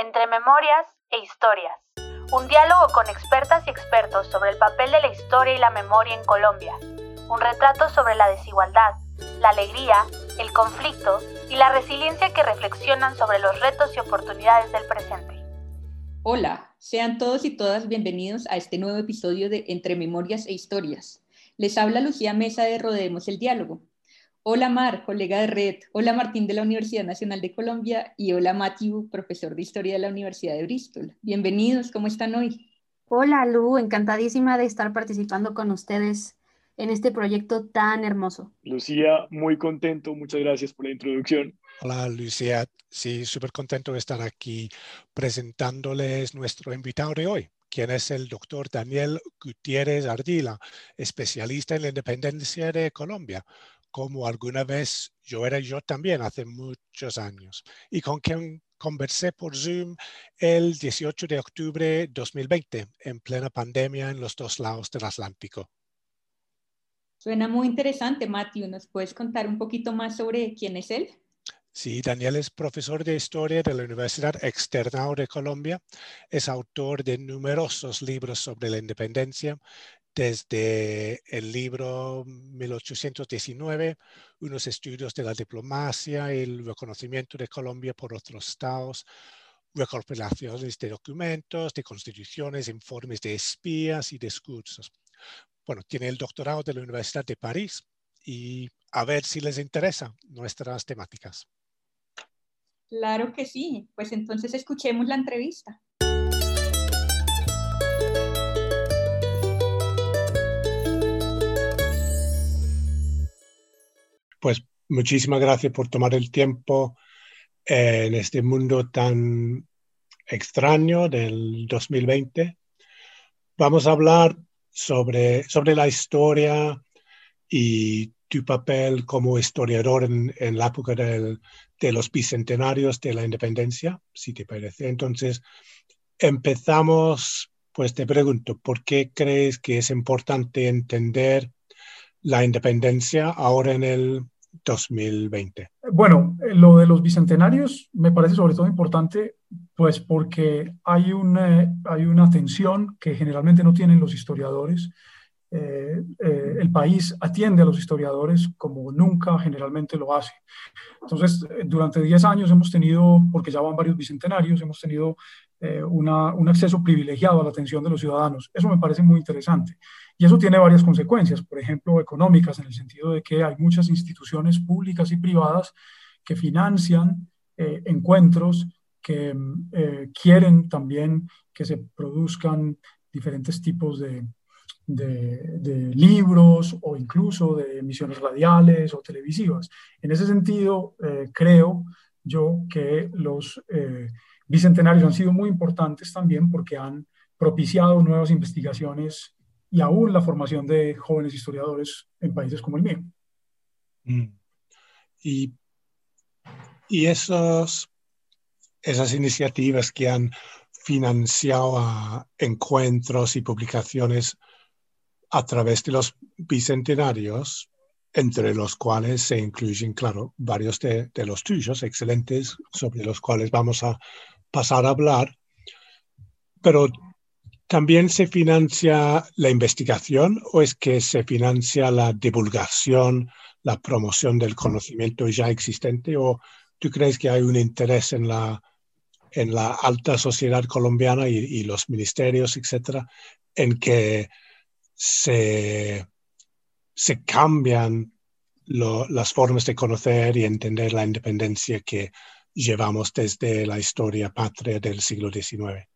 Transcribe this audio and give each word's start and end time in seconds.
Entre 0.00 0.28
Memorias 0.28 0.86
e 1.10 1.18
Historias. 1.24 1.74
Un 2.32 2.46
diálogo 2.46 2.86
con 2.94 3.08
expertas 3.08 3.66
y 3.66 3.70
expertos 3.70 4.28
sobre 4.28 4.50
el 4.50 4.56
papel 4.56 4.92
de 4.92 5.00
la 5.00 5.12
historia 5.12 5.56
y 5.56 5.58
la 5.58 5.70
memoria 5.70 6.14
en 6.14 6.24
Colombia. 6.24 6.72
Un 7.28 7.40
retrato 7.40 7.88
sobre 7.88 8.14
la 8.14 8.28
desigualdad, 8.28 8.92
la 9.40 9.48
alegría, 9.48 10.06
el 10.38 10.52
conflicto 10.52 11.18
y 11.50 11.56
la 11.56 11.72
resiliencia 11.72 12.32
que 12.32 12.44
reflexionan 12.44 13.16
sobre 13.16 13.40
los 13.40 13.58
retos 13.58 13.90
y 13.96 13.98
oportunidades 13.98 14.70
del 14.70 14.86
presente. 14.86 15.44
Hola, 16.22 16.70
sean 16.78 17.18
todos 17.18 17.44
y 17.44 17.56
todas 17.56 17.88
bienvenidos 17.88 18.46
a 18.50 18.56
este 18.56 18.78
nuevo 18.78 18.98
episodio 18.98 19.50
de 19.50 19.64
Entre 19.66 19.96
Memorias 19.96 20.46
e 20.46 20.52
Historias. 20.52 21.24
Les 21.56 21.76
habla 21.76 22.00
Lucía 22.00 22.34
Mesa 22.34 22.62
de 22.62 22.78
Rodemos 22.78 23.26
el 23.26 23.40
Diálogo, 23.40 23.80
Hola 24.42 24.68
Mar, 24.68 25.04
colega 25.04 25.40
de 25.40 25.46
red. 25.46 25.76
Hola 25.92 26.12
Martín 26.12 26.46
de 26.46 26.54
la 26.54 26.62
Universidad 26.62 27.04
Nacional 27.04 27.40
de 27.40 27.54
Colombia 27.54 28.14
y 28.16 28.32
hola 28.32 28.54
Matthew, 28.54 29.08
profesor 29.10 29.54
de 29.54 29.62
Historia 29.62 29.92
de 29.94 29.98
la 29.98 30.08
Universidad 30.08 30.54
de 30.54 30.62
Bristol. 30.62 31.16
Bienvenidos, 31.20 31.90
¿cómo 31.90 32.06
están 32.06 32.34
hoy? 32.34 32.70
Hola 33.08 33.44
Lu, 33.44 33.76
encantadísima 33.78 34.56
de 34.56 34.64
estar 34.64 34.92
participando 34.92 35.52
con 35.52 35.70
ustedes 35.70 36.36
en 36.78 36.90
este 36.90 37.10
proyecto 37.10 37.66
tan 37.66 38.04
hermoso. 38.04 38.52
Lucía, 38.62 39.26
muy 39.30 39.58
contento, 39.58 40.14
muchas 40.14 40.40
gracias 40.40 40.72
por 40.72 40.86
la 40.86 40.92
introducción. 40.92 41.58
Hola 41.82 42.08
Lucía, 42.08 42.64
sí, 42.88 43.26
súper 43.26 43.52
contento 43.52 43.92
de 43.92 43.98
estar 43.98 44.22
aquí 44.22 44.68
presentándoles 45.12 46.34
nuestro 46.34 46.72
invitado 46.72 47.12
de 47.12 47.26
hoy, 47.26 47.50
quien 47.68 47.90
es 47.90 48.10
el 48.10 48.28
doctor 48.28 48.68
Daniel 48.70 49.20
Gutiérrez 49.42 50.06
Ardila, 50.06 50.58
especialista 50.96 51.76
en 51.76 51.82
la 51.82 51.88
independencia 51.88 52.72
de 52.72 52.90
Colombia, 52.92 53.44
como 53.90 54.26
alguna 54.26 54.64
vez 54.64 55.12
yo 55.22 55.46
era 55.46 55.58
yo 55.58 55.80
también 55.80 56.22
hace 56.22 56.44
muchos 56.44 57.18
años 57.18 57.64
y 57.90 58.00
con 58.00 58.20
quien 58.20 58.62
conversé 58.78 59.32
por 59.32 59.56
Zoom 59.56 59.96
el 60.38 60.78
18 60.78 61.26
de 61.26 61.38
octubre 61.38 61.84
de 61.84 62.08
2020 62.08 62.86
en 63.00 63.20
plena 63.20 63.50
pandemia 63.50 64.10
en 64.10 64.20
los 64.20 64.36
dos 64.36 64.58
lados 64.58 64.90
del 64.90 65.04
Atlántico. 65.04 65.68
Suena 67.18 67.48
muy 67.48 67.66
interesante, 67.66 68.28
Matthew. 68.28 68.68
¿Nos 68.68 68.86
puedes 68.86 69.12
contar 69.12 69.48
un 69.48 69.58
poquito 69.58 69.92
más 69.92 70.16
sobre 70.16 70.54
quién 70.54 70.76
es 70.76 70.90
él? 70.92 71.10
Sí, 71.72 72.00
Daniel 72.00 72.36
es 72.36 72.50
profesor 72.50 73.04
de 73.04 73.14
historia 73.14 73.62
de 73.62 73.72
la 73.72 73.84
Universidad 73.84 74.34
Externado 74.42 75.14
de 75.14 75.28
Colombia. 75.28 75.80
Es 76.28 76.48
autor 76.48 77.04
de 77.04 77.18
numerosos 77.18 78.02
libros 78.02 78.40
sobre 78.40 78.70
la 78.70 78.78
independencia, 78.78 79.56
desde 80.18 81.22
el 81.26 81.52
libro 81.52 82.24
1819, 82.26 83.96
unos 84.40 84.66
estudios 84.66 85.14
de 85.14 85.22
la 85.22 85.32
diplomacia 85.32 86.34
y 86.34 86.40
el 86.40 86.66
reconocimiento 86.66 87.38
de 87.38 87.46
Colombia 87.46 87.94
por 87.94 88.12
otros 88.12 88.48
estados, 88.48 89.06
recopilaciones 89.72 90.76
de 90.76 90.88
documentos, 90.88 91.72
de 91.72 91.84
constituciones, 91.84 92.66
informes 92.66 93.20
de 93.20 93.36
espías 93.36 94.12
y 94.12 94.18
discursos. 94.18 94.90
Bueno, 95.64 95.82
tiene 95.86 96.08
el 96.08 96.16
doctorado 96.16 96.64
de 96.64 96.74
la 96.74 96.80
Universidad 96.80 97.24
de 97.24 97.36
París 97.36 97.84
y 98.24 98.68
a 98.90 99.04
ver 99.04 99.24
si 99.24 99.40
les 99.40 99.56
interesa 99.56 100.12
nuestras 100.30 100.84
temáticas. 100.84 101.46
Claro 102.88 103.32
que 103.32 103.46
sí, 103.46 103.88
pues 103.94 104.10
entonces 104.10 104.52
escuchemos 104.52 105.06
la 105.06 105.14
entrevista. 105.14 105.80
Pues 114.40 114.62
muchísimas 114.88 115.40
gracias 115.40 115.72
por 115.72 115.88
tomar 115.88 116.14
el 116.14 116.30
tiempo 116.30 116.96
en 117.64 118.14
este 118.14 118.42
mundo 118.42 118.88
tan 118.88 119.66
extraño 120.26 121.08
del 121.08 121.66
2020. 121.66 122.56
Vamos 123.56 123.86
a 123.86 123.92
hablar 123.92 124.36
sobre, 124.70 125.44
sobre 125.44 125.74
la 125.74 125.88
historia 125.88 126.82
y 127.48 128.12
tu 128.28 128.44
papel 128.44 129.04
como 129.06 129.38
historiador 129.38 130.04
en, 130.04 130.56
la 130.56 130.66
época 130.66 130.94
de 130.94 131.92
los 131.92 132.10
bicentenarios 132.12 133.00
de 133.00 133.14
la 133.14 133.24
independencia, 133.24 134.00
si 134.12 134.32
te 134.32 134.44
parece. 134.44 134.88
Entonces, 134.88 135.42
empezamos, 136.18 137.50
pues 137.72 137.94
te 137.94 138.06
pregunto, 138.06 138.58
¿por 138.58 138.84
qué 138.84 139.10
crees 139.14 139.58
que 139.58 139.78
es 139.78 139.90
importante 139.90 140.68
entender 140.68 141.50
la 142.22 142.44
independencia 142.44 143.30
ahora 143.30 143.72
en 143.72 143.84
el 143.84 144.24
2020? 144.64 145.70
Bueno, 145.92 146.36
eh, 146.42 146.54
lo 146.54 146.78
de 146.78 146.86
los 146.86 147.02
bicentenarios 147.02 147.88
me 147.92 148.12
parece 148.12 148.34
sobre 148.34 148.54
todo 148.54 148.66
importante, 148.66 149.36
pues 149.74 150.00
porque 150.00 150.74
hay 150.84 151.12
una, 151.12 151.72
hay 151.84 152.04
una 152.04 152.28
tensión 152.28 152.96
que 153.00 153.14
generalmente 153.14 153.64
no 153.64 153.72
tienen 153.72 154.00
los 154.00 154.14
historiadores. 154.14 154.90
Eh, 155.50 156.02
eh, 156.18 156.56
el 156.60 156.70
país 156.70 157.16
atiende 157.20 157.62
a 157.62 157.64
los 157.64 157.78
historiadores 157.78 158.50
como 158.58 158.92
nunca 158.92 159.38
generalmente 159.38 159.96
lo 159.96 160.14
hace. 160.14 160.32
Entonces, 161.00 161.46
durante 161.64 162.02
10 162.02 162.24
años 162.24 162.50
hemos 162.50 162.70
tenido, 162.70 163.20
porque 163.32 163.50
ya 163.50 163.62
van 163.62 163.76
varios 163.76 163.96
bicentenarios, 163.96 164.60
hemos 164.60 164.80
tenido 164.80 165.16
un 165.88 166.48
acceso 166.48 166.84
privilegiado 166.84 167.40
a 167.40 167.44
la 167.44 167.50
atención 167.50 167.82
de 167.82 167.90
los 167.90 168.00
ciudadanos. 168.00 168.48
Eso 168.54 168.68
me 168.68 168.78
parece 168.78 169.02
muy 169.02 169.18
interesante. 169.18 169.76
Y 170.20 170.24
eso 170.24 170.36
tiene 170.36 170.58
varias 170.58 170.82
consecuencias, 170.82 171.42
por 171.42 171.60
ejemplo, 171.60 172.00
económicas, 172.00 172.58
en 172.58 172.66
el 172.66 172.74
sentido 172.74 173.12
de 173.12 173.22
que 173.22 173.44
hay 173.44 173.54
muchas 173.56 173.88
instituciones 173.88 174.58
públicas 174.58 175.12
y 175.12 175.16
privadas 175.16 175.72
que 176.24 176.34
financian 176.34 177.30
eh, 177.56 177.82
encuentros, 177.86 178.66
que 179.00 179.32
eh, 179.72 180.10
quieren 180.20 180.68
también 180.68 181.28
que 181.54 181.64
se 181.64 181.78
produzcan 181.78 182.76
diferentes 183.12 183.62
tipos 183.62 184.00
de, 184.00 184.26
de, 184.84 185.94
libros 185.94 186.76
o 186.82 186.96
incluso 186.96 187.54
de 187.54 187.78
emisiones 187.78 188.20
radiales 188.20 188.92
o 188.94 188.98
televisivas. 189.00 189.70
En 190.02 190.10
ese 190.10 190.26
sentido, 190.26 190.96
eh, 191.02 191.30
creo 191.32 191.84
yo 192.24 192.64
que 192.68 193.08
los 193.14 193.62
bicentenarios 194.46 195.04
han 195.04 195.12
sido 195.12 195.32
muy 195.32 195.48
importantes 195.48 196.12
también 196.12 196.50
porque 196.50 196.76
han 196.76 197.06
propiciado 197.38 198.02
nuevas 198.02 198.30
investigaciones 198.30 199.37
y 199.70 199.80
aún 199.80 200.12
la 200.12 200.22
formación 200.22 200.66
de 200.66 200.94
jóvenes 200.94 201.34
historiadores 201.34 202.08
en 202.20 202.34
países 202.34 202.62
como 202.62 202.76
el 202.76 202.82
mío. 202.82 203.02
Mm. 204.04 204.26
Y, 205.22 205.52
y 206.88 207.06
esas 207.06 207.88
iniciativas 209.12 209.92
que 209.92 210.08
han 210.08 210.30
financiado 210.72 212.26
encuentros 212.38 213.36
y 213.36 213.42
publicaciones 213.42 214.38
a 215.30 215.44
través 215.44 215.82
de 215.82 215.92
los 215.92 216.14
bicentenarios, 216.38 217.70
entre 218.14 218.54
los 218.54 218.76
cuales 218.76 219.20
se 219.20 219.38
incluyen, 219.38 219.92
claro, 219.92 220.32
varios 220.38 220.78
de, 220.78 221.08
de 221.08 221.26
los 221.26 221.42
tuyos, 221.42 221.82
excelentes, 221.82 222.56
sobre 222.72 223.04
los 223.04 223.20
cuales 223.20 223.50
vamos 223.50 223.82
a 223.82 223.98
pasar 224.50 224.86
a 224.86 224.90
hablar. 224.90 225.36
Pero 226.62 226.88
¿También 227.68 228.08
se 228.08 228.26
financia 228.26 229.28
la 229.36 229.50
investigación 229.50 230.40
o 230.52 230.62
es 230.62 230.74
que 230.74 231.02
se 231.02 231.22
financia 231.22 231.90
la 231.90 232.14
divulgación, 232.14 233.28
la 233.62 233.78
promoción 233.78 234.38
del 234.38 234.54
conocimiento 234.54 235.28
ya 235.28 235.50
existente? 235.50 236.16
¿O 236.16 236.40
tú 236.78 236.88
crees 236.90 237.18
que 237.18 237.28
hay 237.28 237.42
un 237.42 237.56
interés 237.56 238.14
en 238.14 238.26
la, 238.26 238.62
en 239.32 239.54
la 239.54 239.74
alta 239.74 240.16
sociedad 240.16 240.64
colombiana 240.64 241.28
y, 241.28 241.62
los 241.64 241.90
ministerios, 241.90 242.56
etcétera, 242.56 243.06
en 243.54 243.78
que 243.78 244.30
se, 244.94 246.06
se 246.94 247.22
cambian 247.22 248.14
las 248.64 249.34
formas 249.34 249.66
de 249.66 249.74
conocer 249.74 250.38
y 250.38 250.44
entender 250.44 250.94
la 250.94 251.04
independencia 251.04 251.80
que 251.80 252.12
llevamos 252.54 253.12
desde 253.12 253.66
la 253.66 253.78
historia 253.78 254.30
patria 254.30 254.80
del 254.80 255.02
siglo 255.02 255.30
XIX? 255.30 255.86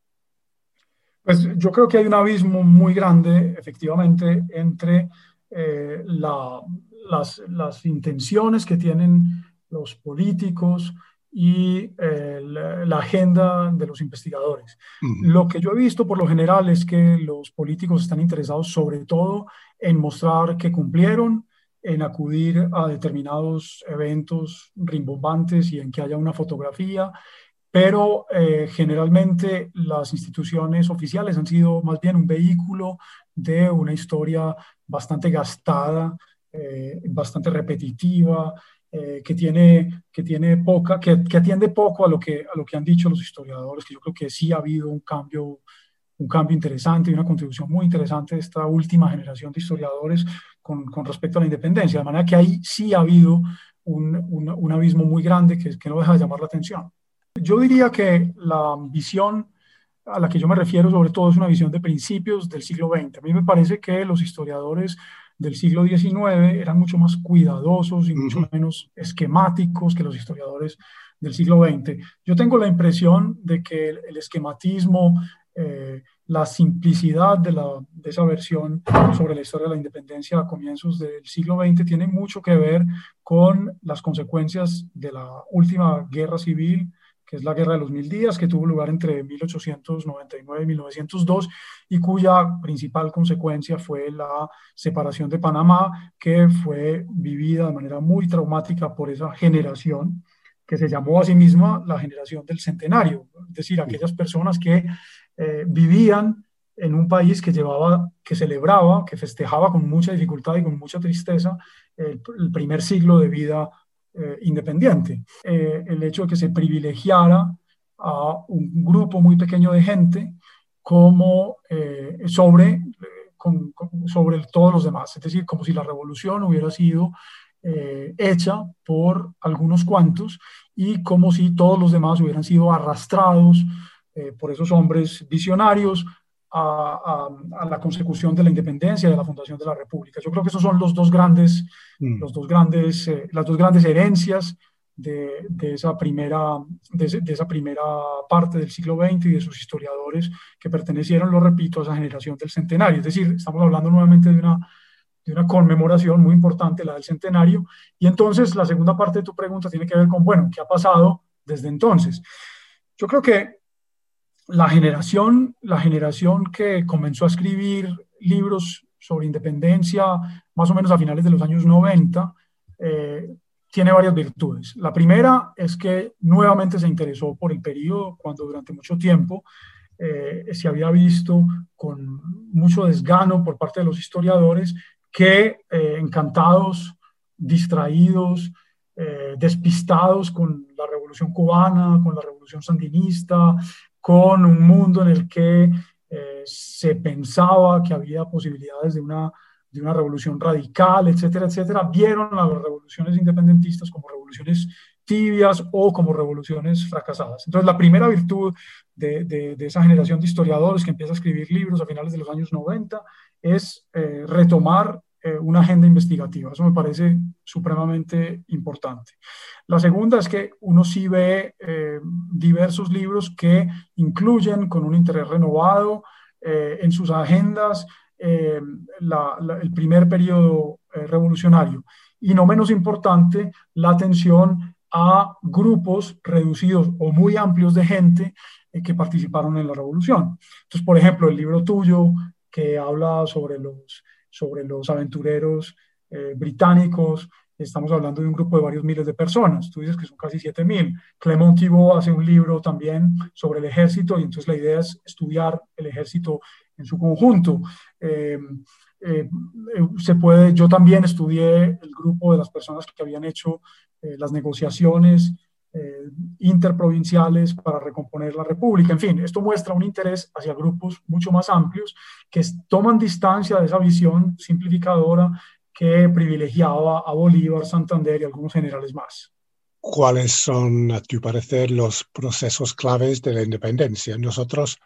Pues 1.22 1.46
yo 1.56 1.70
creo 1.70 1.86
que 1.86 1.98
hay 1.98 2.06
un 2.06 2.14
abismo 2.14 2.62
muy 2.62 2.94
grande, 2.94 3.54
efectivamente, 3.58 4.44
entre 4.50 5.08
eh, 5.50 6.02
las, 6.06 7.42
las, 7.48 7.86
intenciones 7.86 8.66
que 8.66 8.76
tienen 8.76 9.44
los 9.70 9.94
políticos 9.94 10.92
y 11.30 11.90
eh, 11.98 12.40
la, 12.42 12.98
agenda 12.98 13.70
de 13.72 13.86
los 13.86 14.00
investigadores. 14.00 14.76
Lo 15.22 15.46
que 15.46 15.60
yo 15.60 15.70
he 15.70 15.76
visto 15.76 16.06
por 16.06 16.18
lo 16.18 16.26
general 16.26 16.68
es 16.68 16.84
que 16.84 17.18
los 17.18 17.50
políticos 17.50 18.02
están 18.02 18.20
interesados 18.20 18.68
sobre 18.68 19.04
todo 19.06 19.46
en 19.78 19.98
mostrar 19.98 20.56
que 20.56 20.72
cumplieron, 20.72 21.46
en 21.82 22.02
acudir 22.02 22.68
a 22.72 22.86
determinados 22.86 23.84
eventos 23.88 24.72
rimbombantes 24.76 25.72
y 25.72 25.80
en 25.80 25.90
que 25.90 26.02
haya 26.02 26.16
una 26.16 26.32
fotografía 26.32 27.10
pero 27.72 28.26
eh, 28.30 28.68
generalmente 28.70 29.70
las 29.72 30.12
instituciones 30.12 30.90
oficiales 30.90 31.38
han 31.38 31.46
sido 31.46 31.80
más 31.82 31.98
bien 32.00 32.16
un 32.16 32.26
vehículo 32.26 32.98
de 33.34 33.70
una 33.70 33.94
historia 33.94 34.54
bastante 34.86 35.30
gastada, 35.30 36.14
eh, 36.52 37.00
bastante 37.08 37.48
repetitiva 37.48 38.52
eh, 38.90 39.22
que, 39.24 39.34
tiene, 39.34 40.02
que 40.12 40.22
tiene 40.22 40.58
poca, 40.58 41.00
que, 41.00 41.24
que, 41.24 41.38
atiende 41.38 41.70
poco 41.70 42.04
a 42.04 42.08
lo, 42.08 42.20
que, 42.20 42.44
a 42.44 42.58
lo 42.58 42.62
que 42.62 42.76
han 42.76 42.84
dicho 42.84 43.08
los 43.08 43.22
historiadores, 43.22 43.86
que 43.86 43.94
yo 43.94 44.00
creo 44.00 44.12
que 44.12 44.28
sí 44.28 44.52
ha 44.52 44.56
habido 44.56 44.90
un 44.90 45.00
cambio, 45.00 45.60
un 46.18 46.28
cambio 46.28 46.54
interesante 46.54 47.10
y 47.10 47.14
una 47.14 47.24
contribución 47.24 47.70
muy 47.70 47.86
interesante 47.86 48.34
de 48.34 48.42
esta 48.42 48.66
última 48.66 49.08
generación 49.08 49.50
de 49.50 49.60
historiadores 49.60 50.26
con, 50.60 50.84
con 50.84 51.06
respecto 51.06 51.38
a 51.38 51.40
la 51.40 51.46
independencia, 51.46 52.00
de 52.00 52.04
manera 52.04 52.26
que 52.26 52.36
ahí 52.36 52.60
sí 52.62 52.92
ha 52.92 53.00
habido 53.00 53.40
un, 53.84 54.14
un, 54.14 54.50
un 54.50 54.72
abismo 54.72 55.06
muy 55.06 55.22
grande 55.22 55.56
que, 55.56 55.78
que 55.78 55.88
no 55.88 55.98
deja 55.98 56.12
de 56.12 56.18
llamar 56.18 56.40
la 56.40 56.46
atención. 56.46 56.92
Yo 57.34 57.58
diría 57.58 57.90
que 57.90 58.32
la 58.36 58.76
visión 58.90 59.48
a 60.04 60.18
la 60.18 60.28
que 60.28 60.38
yo 60.38 60.48
me 60.48 60.54
refiero 60.54 60.90
sobre 60.90 61.10
todo 61.10 61.30
es 61.30 61.36
una 61.36 61.46
visión 61.46 61.70
de 61.70 61.80
principios 61.80 62.48
del 62.48 62.62
siglo 62.62 62.88
XX. 62.88 63.18
A 63.18 63.20
mí 63.22 63.32
me 63.32 63.42
parece 63.42 63.80
que 63.80 64.04
los 64.04 64.20
historiadores 64.20 64.96
del 65.38 65.54
siglo 65.54 65.84
XIX 65.84 66.54
eran 66.54 66.78
mucho 66.78 66.98
más 66.98 67.16
cuidadosos 67.16 68.08
y 68.08 68.14
mucho 68.14 68.48
menos 68.52 68.90
esquemáticos 68.94 69.94
que 69.94 70.04
los 70.04 70.16
historiadores 70.16 70.76
del 71.18 71.34
siglo 71.34 71.64
XX. 71.64 71.96
Yo 72.24 72.36
tengo 72.36 72.58
la 72.58 72.66
impresión 72.66 73.38
de 73.42 73.62
que 73.62 73.90
el, 73.90 74.16
esquematismo, 74.16 75.20
eh, 75.54 76.02
la 76.26 76.46
simplicidad 76.46 77.38
de, 77.38 77.52
la, 77.52 77.64
de, 77.90 78.10
esa 78.10 78.24
versión 78.24 78.82
sobre 79.16 79.34
la 79.34 79.40
historia 79.40 79.68
de 79.68 79.70
la 79.70 79.76
independencia 79.76 80.38
a 80.38 80.46
comienzos 80.46 80.98
del 80.98 81.24
siglo 81.24 81.58
XX 81.60 81.84
tiene 81.84 82.06
mucho 82.06 82.42
que 82.42 82.56
ver 82.56 82.84
con 83.22 83.78
las 83.82 84.02
consecuencias 84.02 84.86
de 84.94 85.12
la 85.12 85.28
última 85.50 86.06
guerra 86.10 86.38
civil 86.38 86.92
que 87.32 87.36
es 87.36 87.44
la 87.44 87.54
Guerra 87.54 87.72
de 87.72 87.78
los 87.78 87.90
Mil 87.90 88.10
Días, 88.10 88.36
que 88.36 88.46
tuvo 88.46 88.66
lugar 88.66 88.90
entre 88.90 89.22
1899 89.22 90.64
y 90.64 90.66
1902 90.66 91.48
y 91.88 91.98
cuya 91.98 92.60
principal 92.60 93.10
consecuencia 93.10 93.78
fue 93.78 94.10
la 94.10 94.50
separación 94.74 95.30
de 95.30 95.38
Panamá, 95.38 96.12
que 96.18 96.50
fue 96.50 97.06
vivida 97.08 97.68
de 97.68 97.72
manera 97.72 98.00
muy 98.00 98.28
traumática 98.28 98.94
por 98.94 99.08
esa 99.08 99.32
generación 99.32 100.22
que 100.66 100.76
se 100.76 100.90
llamó 100.90 101.22
a 101.22 101.24
sí 101.24 101.34
misma 101.34 101.82
la 101.86 101.98
generación 101.98 102.44
del 102.44 102.60
centenario, 102.60 103.28
es 103.48 103.54
decir, 103.54 103.80
aquellas 103.80 104.12
personas 104.12 104.58
que 104.58 104.84
eh, 105.38 105.64
vivían 105.66 106.44
en 106.76 106.94
un 106.94 107.08
país 107.08 107.40
que 107.40 107.50
llevaba, 107.50 108.10
que 108.22 108.34
celebraba, 108.34 109.06
que 109.06 109.16
festejaba 109.16 109.72
con 109.72 109.88
mucha 109.88 110.12
dificultad 110.12 110.56
y 110.56 110.62
con 110.62 110.78
mucha 110.78 111.00
tristeza 111.00 111.56
el, 111.96 112.20
el 112.38 112.52
primer 112.52 112.82
siglo 112.82 113.18
de 113.18 113.28
vida 113.28 113.70
eh, 114.14 114.38
independiente. 114.42 115.24
Eh, 115.42 115.84
el 115.86 116.02
hecho 116.02 116.22
de 116.22 116.28
que 116.28 116.36
se 116.36 116.50
privilegiara 116.50 117.50
a 117.96 118.44
un 118.48 118.84
grupo 118.84 119.22
muy 119.22 119.36
pequeño 119.36 119.72
de 119.72 119.82
gente 119.82 120.34
como 120.82 121.56
eh, 121.70 122.18
sobre, 122.26 122.82
sobre 124.06 124.44
todos 124.52 124.74
los 124.74 124.84
demás. 124.84 125.16
Es 125.16 125.22
decir, 125.22 125.46
como 125.46 125.64
si 125.64 125.72
la 125.72 125.82
revolución 125.82 126.42
hubiera 126.42 126.70
sido 126.70 127.12
hecha 128.18 128.64
por 128.84 129.34
algunos 129.40 129.84
cuantos 129.84 130.40
y 130.74 131.00
como 131.04 131.30
si 131.30 131.54
todos 131.54 131.78
los 131.78 131.92
demás 131.92 132.20
hubieran 132.20 132.42
sido 132.42 132.72
arrastrados 132.72 133.64
por 134.36 134.50
esos 134.50 134.72
hombres 134.72 135.24
visionarios 135.28 136.04
a, 136.52 137.28
la 137.68 137.80
consecución 137.80 138.34
de 138.34 138.42
la 138.42 138.50
independencia 138.50 139.08
y 139.08 139.12
de 139.12 139.16
la 139.16 139.24
fundación 139.24 139.58
de 139.58 139.64
la 139.64 139.74
República. 139.74 140.20
Yo 140.22 140.30
creo 140.30 140.42
que 140.42 140.50
esos 140.50 140.62
son 140.62 140.78
los 140.78 140.94
dos 140.94 141.10
grandes, 141.10 141.64
mm. 141.98 142.20
los 142.20 142.32
dos 142.32 142.46
grandes, 142.46 143.08
eh, 143.08 143.28
las 143.32 143.46
dos 143.46 143.56
grandes 143.56 143.84
herencias 143.84 144.56
de, 144.94 145.46
de 145.48 145.74
esa 145.74 145.96
primera, 145.96 146.58
de, 146.90 147.22
esa 147.26 147.48
primera 147.48 147.82
parte 148.28 148.58
del 148.58 148.70
siglo 148.70 148.96
XX 148.96 149.26
y 149.26 149.30
de 149.30 149.40
sus 149.40 149.58
historiadores 149.58 150.30
que 150.60 150.68
pertenecieron, 150.68 151.30
lo 151.30 151.40
repito, 151.40 151.80
a 151.80 151.84
esa 151.84 151.94
generación 151.94 152.36
del 152.36 152.50
centenario. 152.50 152.98
Es 152.98 153.04
decir, 153.04 153.32
estamos 153.36 153.62
hablando 153.62 153.90
nuevamente 153.90 154.30
de 154.30 154.38
una, 154.38 154.58
de 155.24 155.32
una 155.32 155.46
conmemoración 155.46 156.20
muy 156.20 156.34
importante, 156.34 156.84
la 156.84 156.94
del 156.94 157.04
centenario. 157.04 157.64
Y 157.98 158.06
entonces 158.06 158.54
la 158.54 158.66
segunda 158.66 158.94
parte 158.94 159.20
de 159.20 159.24
tu 159.24 159.34
pregunta 159.34 159.70
tiene 159.70 159.86
que 159.86 159.96
ver 159.96 160.08
con, 160.08 160.22
bueno, 160.22 160.50
¿qué 160.54 160.60
ha 160.60 160.66
pasado 160.66 161.24
desde 161.46 161.68
entonces? 161.68 162.20
Yo 162.98 163.06
creo 163.06 163.22
que 163.22 163.61
la 164.48 164.68
generación, 164.68 165.56
la 165.60 165.80
generación 165.80 166.44
que 166.44 166.84
comenzó 166.86 167.24
a 167.24 167.28
escribir 167.28 167.88
libros 168.20 168.86
sobre 168.98 169.26
independencia 169.26 170.04
más 170.54 170.70
o 170.70 170.74
menos 170.74 170.90
a 170.90 170.98
finales 170.98 171.24
de 171.24 171.30
los 171.30 171.42
años 171.42 171.66
90, 171.66 172.34
eh, 172.78 173.34
tiene 173.70 173.92
varias 173.92 174.14
virtudes. 174.14 174.76
La 174.76 174.92
primera 174.92 175.52
es 175.56 175.76
que 175.76 176.14
nuevamente 176.20 176.78
se 176.78 176.86
interesó 176.86 177.34
por 177.34 177.52
el 177.52 177.60
periodo 177.62 178.16
cuando 178.16 178.44
durante 178.44 178.72
mucho 178.72 178.98
tiempo 178.98 179.44
eh, 179.98 180.46
se 180.52 180.68
había 180.68 180.90
visto 180.90 181.44
con 181.74 182.20
mucho 182.52 182.84
desgano 182.84 183.42
por 183.42 183.56
parte 183.56 183.80
de 183.80 183.86
los 183.86 183.98
historiadores 183.98 184.74
que 185.10 185.60
eh, 185.70 185.96
encantados, 185.98 186.94
distraídos, 187.36 188.52
despistados 189.38 190.30
con 190.30 190.68
la 190.76 190.86
revolución 190.86 191.32
cubana, 191.32 191.98
con 192.04 192.14
la 192.14 192.20
revolución 192.20 192.62
sandinista, 192.62 193.56
con 194.02 194.44
un 194.44 194.60
mundo 194.60 195.00
en 195.02 195.08
el 195.08 195.28
que 195.28 195.70
eh, 196.10 196.42
se 196.44 196.96
pensaba 196.96 197.82
que 197.82 197.94
había 197.94 198.24
posibilidades 198.26 198.94
de 198.94 199.00
una, 199.00 199.32
de 199.70 199.80
una 199.80 199.94
revolución 199.94 200.38
radical, 200.38 201.08
etcétera, 201.08 201.46
etcétera, 201.46 201.88
vieron 201.90 202.38
a 202.38 202.46
las 202.46 202.62
revoluciones 202.62 203.16
independentistas 203.16 203.90
como 203.90 204.08
revoluciones 204.08 204.68
tibias 205.04 205.64
o 205.72 205.92
como 205.92 206.12
revoluciones 206.12 206.88
fracasadas. 206.88 207.44
Entonces, 207.46 207.64
la 207.64 207.78
primera 207.78 208.08
virtud 208.08 208.52
de, 208.94 209.24
de, 209.24 209.66
esa 209.66 209.82
generación 209.82 210.20
de 210.20 210.26
historiadores 210.26 210.84
que 210.84 210.90
empieza 210.90 211.12
a 211.12 211.14
escribir 211.14 211.50
libros 211.50 211.80
a 211.80 211.86
finales 211.86 212.12
de 212.12 212.18
los 212.18 212.28
años 212.28 212.52
90 212.52 213.00
es 213.40 213.86
eh, 213.92 214.24
retomar 214.26 215.00
eh, 215.24 215.38
una 215.38 215.60
agenda 215.60 215.86
investigativa. 215.86 216.50
Eso 216.50 216.64
me 216.64 216.72
parece 216.72 217.16
supremamente 217.44 218.42
importante. 218.48 219.12
La 219.68 219.78
segunda 219.78 220.18
es 220.18 220.28
que 220.28 220.50
uno 220.62 220.82
sí 220.82 221.06
ve 221.06 221.54
eh, 221.60 222.00
diversos 222.32 222.90
libros 222.90 223.32
que 223.36 223.68
incluyen 223.94 224.68
con 224.68 224.82
un 224.82 224.96
interés 224.96 225.28
renovado 225.28 226.02
eh, 226.40 226.80
en 226.82 226.90
sus 226.90 227.10
agendas 227.10 227.86
el 228.18 229.72
primer 229.74 230.08
periodo 230.08 230.78
revolucionario. 230.92 231.84
Y 232.20 232.34
no 232.34 232.46
menos 232.46 232.70
importante, 232.70 233.50
la 233.74 233.90
atención 233.90 234.76
a 234.92 235.36
grupos 235.42 236.20
reducidos 236.22 236.88
o 237.00 237.10
muy 237.10 237.36
amplios 237.36 237.74
de 237.74 237.84
gente 237.84 238.34
que 238.84 238.94
participaron 238.94 239.56
en 239.58 239.66
la 239.66 239.74
revolución. 239.74 240.38
Entonces, 240.62 240.86
por 240.86 240.96
ejemplo, 240.98 241.28
el 241.28 241.36
libro 241.36 241.64
tuyo 241.64 242.12
que 242.48 242.78
habla 242.78 243.26
sobre 243.26 243.58
los 243.58 244.04
sobre 244.32 244.64
los 244.64 244.88
aventureros 244.88 245.76
eh, 246.10 246.32
británicos, 246.34 247.28
estamos 247.58 247.92
hablando 247.92 248.22
de 248.22 248.26
un 248.26 248.32
grupo 248.32 248.56
de 248.56 248.62
varios 248.62 248.82
miles 248.82 249.06
de 249.06 249.14
personas, 249.14 249.70
tú 249.70 249.80
dices 249.80 249.96
que 249.96 250.06
son 250.06 250.16
casi 250.16 250.38
7.000. 250.38 250.98
Clement 251.18 251.56
Thibault 251.56 251.98
hace 251.98 252.10
un 252.10 252.24
libro 252.24 252.60
también 252.60 253.14
sobre 253.34 253.60
el 253.60 253.66
ejército 253.66 254.18
y 254.18 254.22
entonces 254.22 254.48
la 254.48 254.56
idea 254.56 254.80
es 254.80 255.00
estudiar 255.04 255.60
el 255.76 255.86
ejército 255.86 256.40
en 256.76 256.86
su 256.86 256.98
conjunto. 256.98 257.60
Eh, 258.00 258.38
eh, 259.02 259.28
se 259.98 260.14
puede, 260.14 260.54
yo 260.54 260.68
también 260.68 261.04
estudié 261.04 261.64
el 261.64 261.90
grupo 261.96 262.32
de 262.32 262.38
las 262.38 262.50
personas 262.50 262.86
que 262.86 263.02
habían 263.02 263.24
hecho 263.24 263.60
las 264.00 264.32
negociaciones 264.32 265.32
eh, 265.74 266.10
interprovinciales 266.40 267.54
para 267.54 267.80
recomponer 267.80 268.34
la 268.34 268.44
República. 268.44 268.92
En 268.92 269.00
fin, 269.00 269.18
esto 269.20 269.40
muestra 269.40 269.72
un 269.72 269.82
interés 269.82 270.30
hacia 270.34 270.52
grupos 270.52 271.02
mucho 271.06 271.32
más 271.32 271.48
amplios 271.48 271.94
que 272.30 272.42
toman 272.68 272.98
distancia 272.98 273.58
de 273.58 273.66
esa 273.66 273.78
visión 273.78 274.36
simplificadora 274.38 275.30
que 275.72 276.08
privilegiaba 276.10 277.02
a 277.06 277.14
Bolívar, 277.14 277.64
Santander 277.64 278.20
y 278.20 278.24
algunos 278.24 278.52
generales 278.52 278.92
más. 278.92 279.32
¿Cuáles 279.80 280.32
son, 280.32 280.92
a 280.92 281.00
tu 281.00 281.20
parecer, 281.20 281.70
los 281.70 282.04
procesos 282.04 282.74
claves 282.74 283.22
de 283.22 283.32
la 283.32 283.42
independencia? 283.42 284.16
Nosotros, 284.18 284.78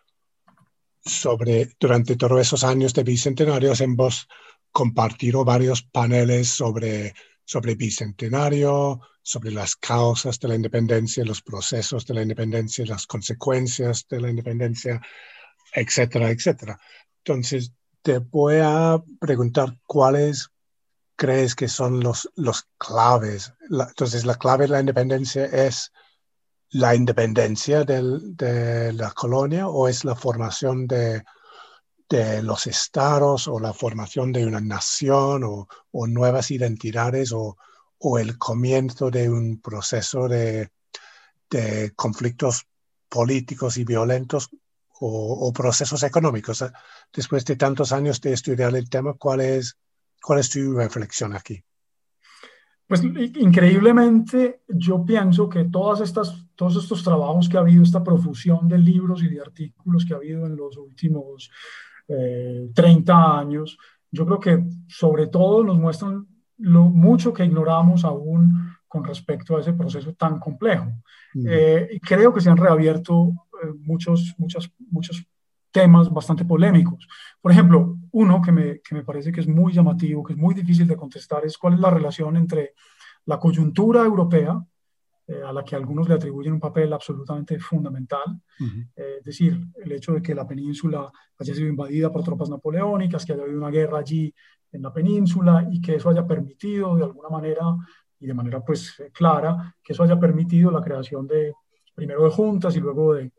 durante 1.78 2.16
todos 2.16 2.40
esos 2.40 2.64
años 2.64 2.94
de 2.94 3.02
bicentenarios, 3.02 3.80
hemos 3.80 4.28
compartido 4.70 5.44
varios 5.44 5.82
paneles 5.82 6.48
sobre 6.48 7.12
sobre 7.46 7.76
bicentenario, 7.76 9.00
sobre 9.22 9.52
las 9.52 9.76
causas 9.76 10.38
de 10.40 10.48
la 10.48 10.56
independencia, 10.56 11.24
los 11.24 11.42
procesos 11.42 12.04
de 12.04 12.14
la 12.14 12.22
independencia, 12.22 12.84
las 12.84 13.06
consecuencias 13.06 14.06
de 14.10 14.20
la 14.20 14.28
independencia, 14.28 15.00
etcétera, 15.72 16.30
etcétera. 16.30 16.78
Entonces, 17.24 17.72
te 18.02 18.18
voy 18.18 18.56
a 18.60 19.02
preguntar 19.20 19.78
cuáles 19.86 20.48
crees 21.14 21.54
que 21.54 21.68
son 21.68 22.00
los, 22.00 22.28
los 22.34 22.68
claves. 22.78 23.52
entonces, 23.70 24.26
la 24.26 24.34
clave 24.34 24.66
de 24.66 24.72
la 24.72 24.80
independencia 24.80 25.44
es 25.46 25.92
la 26.70 26.96
independencia 26.96 27.84
de 27.84 28.92
la 28.92 29.10
colonia 29.12 29.68
o 29.68 29.88
es 29.88 30.04
la 30.04 30.16
formación 30.16 30.86
de 30.88 31.22
de 32.08 32.42
los 32.42 32.66
estados 32.66 33.48
o 33.48 33.58
la 33.58 33.72
formación 33.72 34.32
de 34.32 34.46
una 34.46 34.60
nación 34.60 35.42
o, 35.44 35.66
nuevas 36.06 36.50
identidades 36.50 37.32
o, 37.32 37.56
el 38.18 38.38
comienzo 38.38 39.10
de 39.10 39.28
un 39.28 39.60
proceso 39.60 40.28
de, 40.28 40.70
conflictos 41.96 42.66
políticos 43.08 43.76
y 43.78 43.84
violentos 43.84 44.50
o, 45.00 45.52
procesos 45.52 46.02
económicos. 46.02 46.64
Después 47.12 47.44
de 47.44 47.56
tantos 47.56 47.92
años 47.92 48.20
de 48.20 48.32
estudiar 48.32 48.74
el 48.76 48.88
tema, 48.88 49.14
¿cuál 49.14 49.40
es, 49.40 49.76
cuál 50.22 50.38
es 50.38 50.50
tu 50.50 50.72
reflexión 50.74 51.34
aquí? 51.34 51.62
Pues 52.86 53.02
increíblemente 53.02 54.62
yo 54.68 55.04
pienso 55.04 55.48
que 55.48 55.64
todas 55.64 56.00
estas, 56.00 56.46
todos 56.54 56.76
estos 56.76 57.02
trabajos 57.02 57.48
que 57.48 57.56
ha 57.56 57.60
habido, 57.60 57.82
esta 57.82 58.04
profusión 58.04 58.68
de 58.68 58.78
libros 58.78 59.24
y 59.24 59.28
de 59.28 59.40
artículos 59.40 60.04
que 60.04 60.14
ha 60.14 60.18
habido 60.18 60.46
en 60.46 60.54
los 60.54 60.76
últimos 60.76 61.50
30 62.06 63.12
eh, 63.12 63.16
años, 63.16 63.78
yo 64.10 64.24
creo 64.26 64.40
que 64.40 64.64
sobre 64.88 65.26
todo 65.26 65.64
nos 65.64 65.78
muestran 65.78 66.26
lo 66.58 66.84
mucho 66.84 67.32
que 67.32 67.44
ignoramos 67.44 68.04
aún 68.04 68.70
con 68.88 69.04
respecto 69.04 69.56
a 69.56 69.60
ese 69.60 69.72
proceso 69.72 70.14
tan 70.14 70.38
complejo. 70.38 70.86
Mm. 71.34 71.46
Eh, 71.48 71.88
y 71.92 72.00
creo 72.00 72.32
que 72.32 72.40
se 72.40 72.48
han 72.48 72.56
reabierto 72.56 73.32
eh, 73.62 73.72
muchos, 73.80 74.34
muchos, 74.38 74.72
muchos 74.90 75.26
temas 75.70 76.10
bastante 76.10 76.44
polémicos. 76.44 77.06
Por 77.40 77.52
ejemplo, 77.52 77.98
uno 78.12 78.40
que 78.40 78.52
me, 78.52 78.80
que 78.80 78.94
me 78.94 79.04
parece 79.04 79.30
que 79.32 79.40
es 79.40 79.48
muy 79.48 79.72
llamativo, 79.72 80.22
que 80.22 80.32
es 80.32 80.38
muy 80.38 80.54
difícil 80.54 80.86
de 80.86 80.96
contestar, 80.96 81.44
es 81.44 81.58
cuál 81.58 81.74
es 81.74 81.80
la 81.80 81.90
relación 81.90 82.36
entre 82.36 82.72
la 83.26 83.38
coyuntura 83.38 84.02
europea, 84.02 84.64
eh, 85.26 85.42
a 85.44 85.52
la 85.52 85.64
que 85.64 85.76
algunos 85.76 86.08
le 86.08 86.14
atribuyen 86.14 86.54
un 86.54 86.60
papel 86.60 86.92
absolutamente 86.92 87.58
fundamental, 87.58 88.40
es 88.94 89.24
decir, 89.24 89.60
el 89.82 89.92
hecho 89.92 90.12
de 90.12 90.22
que 90.22 90.34
la 90.34 90.46
península 90.46 91.10
haya 91.38 91.54
sido 91.54 91.68
invadida 91.68 92.12
por 92.12 92.22
tropas 92.22 92.48
napoleónicas, 92.48 93.24
que 93.24 93.32
haya 93.32 93.42
habido 93.42 93.58
una 93.58 93.70
guerra 93.70 93.98
allí 93.98 94.32
en 94.72 94.82
la 94.82 94.92
península 94.92 95.66
y 95.70 95.80
que 95.80 95.96
eso 95.96 96.10
haya 96.10 96.26
permitido 96.26 96.96
de 96.96 97.04
alguna 97.04 97.28
manera 97.28 97.76
y 98.18 98.26
de 98.26 98.34
manera 98.34 98.60
pues 98.64 99.02
clara 99.12 99.74
que 99.82 99.92
eso 99.92 100.02
haya 100.02 100.18
permitido 100.18 100.70
la 100.70 100.80
creación 100.80 101.26
de 101.26 101.52
primero 101.94 102.24
de 102.24 102.30
juntas 102.30 102.76
y 102.76 102.80
luego 102.80 103.14
de, 103.14 103.32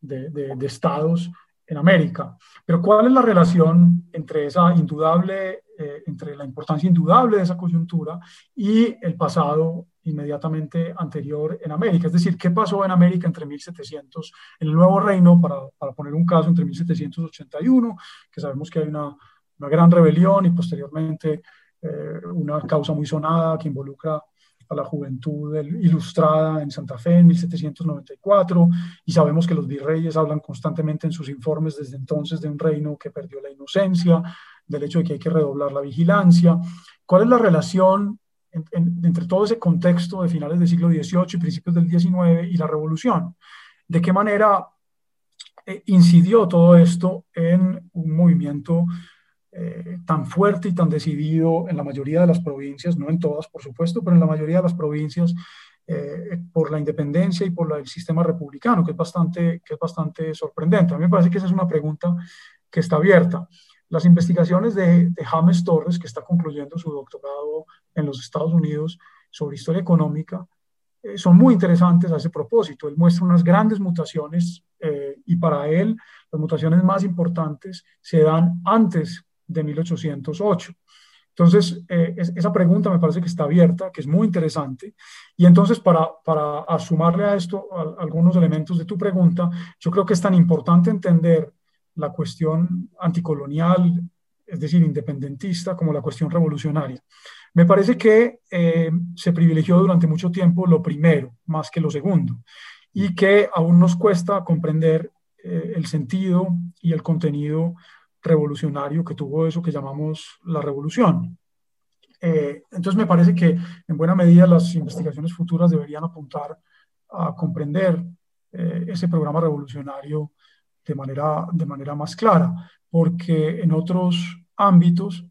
de, 0.00 0.30
de, 0.30 0.66
estados 0.66 1.30
en 1.66 1.76
América. 1.76 2.36
Pero 2.64 2.80
¿cuál 2.80 3.06
es 3.06 3.12
la 3.12 3.22
relación 3.22 4.08
entre 4.12 4.46
esa 4.46 4.72
indudable, 4.74 5.64
eh, 5.78 6.02
entre 6.06 6.36
la 6.36 6.44
importancia 6.44 6.86
indudable 6.86 7.38
de 7.38 7.42
esa 7.42 7.56
coyuntura 7.56 8.18
y 8.54 8.94
el 9.04 9.16
pasado 9.16 9.86
inmediatamente 10.04 10.94
anterior 10.96 11.58
en 11.62 11.72
América? 11.72 12.06
Es 12.06 12.12
decir, 12.12 12.36
¿qué 12.36 12.50
pasó 12.50 12.84
en 12.84 12.90
América 12.90 13.26
entre 13.26 13.46
1700, 13.46 14.32
en 14.60 14.68
el 14.68 14.74
Nuevo 14.74 15.00
Reino, 15.00 15.40
para, 15.40 15.56
para 15.76 15.92
poner 15.92 16.14
un 16.14 16.24
caso, 16.24 16.48
entre 16.48 16.64
1781, 16.64 17.96
que 18.30 18.40
sabemos 18.40 18.70
que 18.70 18.80
hay 18.80 18.88
una, 18.88 19.16
una 19.58 19.68
gran 19.68 19.90
rebelión 19.90 20.46
y 20.46 20.50
posteriormente 20.50 21.42
eh, 21.82 22.20
una 22.32 22.60
causa 22.62 22.92
muy 22.92 23.06
sonada 23.06 23.58
que 23.58 23.68
involucra 23.68 24.22
a 24.68 24.74
la 24.74 24.84
juventud 24.84 25.54
ilustrada 25.56 26.62
en 26.62 26.70
Santa 26.70 26.96
Fe 26.96 27.18
en 27.18 27.26
1794 27.26 28.68
y 29.04 29.12
sabemos 29.12 29.46
que 29.46 29.54
los 29.54 29.66
virreyes 29.66 30.16
hablan 30.16 30.40
constantemente 30.40 31.06
en 31.06 31.12
sus 31.12 31.28
informes 31.28 31.76
desde 31.76 31.96
entonces 31.96 32.40
de 32.40 32.48
un 32.48 32.58
reino 32.58 32.96
que 32.96 33.10
perdió 33.10 33.42
la 33.42 33.50
inocencia, 33.50 34.22
del 34.66 34.84
hecho 34.84 35.00
de 35.00 35.04
que 35.04 35.12
hay 35.14 35.18
que 35.18 35.28
redoblar 35.28 35.72
la 35.72 35.82
vigilancia. 35.82 36.58
¿Cuál 37.04 37.24
es 37.24 37.28
la 37.28 37.38
relación 37.38 38.18
entre 38.72 39.26
todo 39.26 39.44
ese 39.44 39.58
contexto 39.58 40.22
de 40.22 40.28
finales 40.28 40.58
del 40.58 40.68
siglo 40.68 40.88
XVIII 40.88 41.26
y 41.34 41.36
principios 41.38 41.74
del 41.74 41.88
XIX 41.88 42.48
y 42.50 42.56
la 42.56 42.66
revolución? 42.66 43.34
¿De 43.86 44.00
qué 44.00 44.12
manera 44.12 44.66
eh, 45.66 45.82
incidió 45.86 46.46
todo 46.46 46.76
esto 46.76 47.24
en 47.34 47.90
un 47.92 48.10
movimiento 48.10 48.84
eh, 49.50 49.98
tan 50.04 50.26
fuerte 50.26 50.68
y 50.68 50.74
tan 50.74 50.90
decidido 50.90 51.66
en 51.68 51.76
la 51.76 51.84
mayoría 51.84 52.20
de 52.22 52.26
las 52.26 52.40
provincias, 52.40 52.96
no 52.96 53.08
en 53.08 53.18
todas, 53.18 53.46
por 53.48 53.62
supuesto, 53.62 54.02
pero 54.02 54.14
en 54.14 54.20
la 54.20 54.26
mayoría 54.26 54.56
de 54.56 54.64
las 54.64 54.74
provincias, 54.74 55.34
eh, 55.86 56.38
por 56.52 56.70
la 56.70 56.78
independencia 56.78 57.46
y 57.46 57.50
por 57.50 57.78
el 57.78 57.86
sistema 57.86 58.22
republicano, 58.22 58.84
que 58.84 58.90
es, 58.90 58.96
bastante, 58.96 59.62
que 59.64 59.74
es 59.74 59.78
bastante 59.78 60.34
sorprendente. 60.34 60.94
A 60.94 60.98
mí 60.98 61.04
me 61.04 61.10
parece 61.10 61.30
que 61.30 61.38
esa 61.38 61.46
es 61.46 61.52
una 61.52 61.68
pregunta 61.68 62.16
que 62.70 62.80
está 62.80 62.96
abierta. 62.96 63.48
Las 63.88 64.04
investigaciones 64.04 64.74
de, 64.74 65.12
James 65.24 65.64
Torres, 65.64 65.98
que 65.98 66.06
está 66.06 66.22
concluyendo 66.22 66.78
su 66.78 66.90
doctorado 66.90 67.66
en 67.94 68.06
los 68.06 68.20
Estados 68.20 68.52
Unidos 68.52 68.98
sobre 69.30 69.56
historia 69.56 69.80
económica, 69.80 70.46
eh, 71.02 71.18
son 71.18 71.36
muy 71.36 71.54
interesantes 71.54 72.10
a 72.12 72.16
ese 72.16 72.30
propósito. 72.30 72.88
Él 72.88 72.96
muestra 72.96 73.24
unas 73.24 73.44
grandes 73.44 73.80
mutaciones 73.80 74.62
y 75.24 75.36
para 75.36 75.66
él 75.68 75.96
las 76.30 76.38
mutaciones 76.38 76.84
más 76.84 77.04
importantes 77.04 77.86
se 78.02 78.20
dan 78.20 78.60
antes 78.66 79.24
de 79.46 79.64
1808. 79.64 80.74
Entonces, 81.36 81.84
eh, 81.88 82.14
esa 82.16 82.52
pregunta 82.52 82.90
me 82.90 83.00
parece 83.00 83.20
que 83.20 83.26
está 83.26 83.42
abierta, 83.42 83.90
que 83.90 84.00
es 84.00 84.06
muy 84.06 84.28
interesante. 84.28 84.94
Y 85.36 85.46
entonces, 85.46 85.80
para, 85.80 86.08
para 86.24 86.78
sumarle 86.78 87.24
a 87.24 87.34
esto 87.34 87.68
algunos 87.98 88.36
elementos 88.36 88.78
de 88.78 88.84
tu 88.84 88.96
pregunta, 88.96 89.50
yo 89.80 89.90
creo 89.90 90.06
que 90.06 90.12
es 90.12 90.20
tan 90.20 90.34
importante 90.34 90.90
entender 90.90 91.52
la 91.96 92.10
cuestión 92.10 92.90
anticolonial, 93.00 94.02
es 94.46 94.60
decir, 94.60 94.82
independentista, 94.82 95.76
como 95.76 95.92
la 95.92 96.02
cuestión 96.02 96.30
revolucionaria. 96.30 97.02
Me 97.54 97.66
parece 97.66 97.96
que 97.96 98.40
eh, 98.50 98.90
se 99.14 99.32
privilegió 99.32 99.78
durante 99.78 100.06
mucho 100.06 100.30
tiempo 100.30 100.66
lo 100.66 100.82
primero, 100.82 101.36
más 101.46 101.70
que 101.70 101.80
lo 101.80 101.90
segundo, 101.90 102.40
y 102.92 103.14
que 103.14 103.48
aún 103.54 103.78
nos 103.78 103.96
cuesta 103.96 104.44
comprender 104.44 105.12
eh, 105.42 105.72
el 105.76 105.86
sentido 105.86 106.48
y 106.80 106.92
el 106.92 107.02
contenido 107.02 107.74
revolucionario 108.22 109.04
que 109.04 109.14
tuvo 109.14 109.46
eso 109.46 109.62
que 109.62 109.72
llamamos 109.72 110.38
la 110.44 110.60
revolución. 110.60 111.38
Eh, 112.20 112.62
entonces 112.72 112.96
me 112.96 113.06
parece 113.06 113.34
que 113.34 113.56
en 113.86 113.96
buena 113.96 114.14
medida 114.14 114.46
las 114.46 114.74
investigaciones 114.74 115.32
futuras 115.32 115.70
deberían 115.70 116.04
apuntar 116.04 116.58
a 117.10 117.34
comprender 117.34 118.02
ese 118.56 119.08
programa 119.08 119.40
revolucionario 119.40 120.30
de 120.84 120.94
manera, 120.94 121.46
de 121.52 121.66
manera 121.66 121.94
más 121.94 122.14
clara, 122.16 122.70
porque 122.90 123.60
en 123.60 123.72
otros 123.72 124.44
ámbitos, 124.56 125.24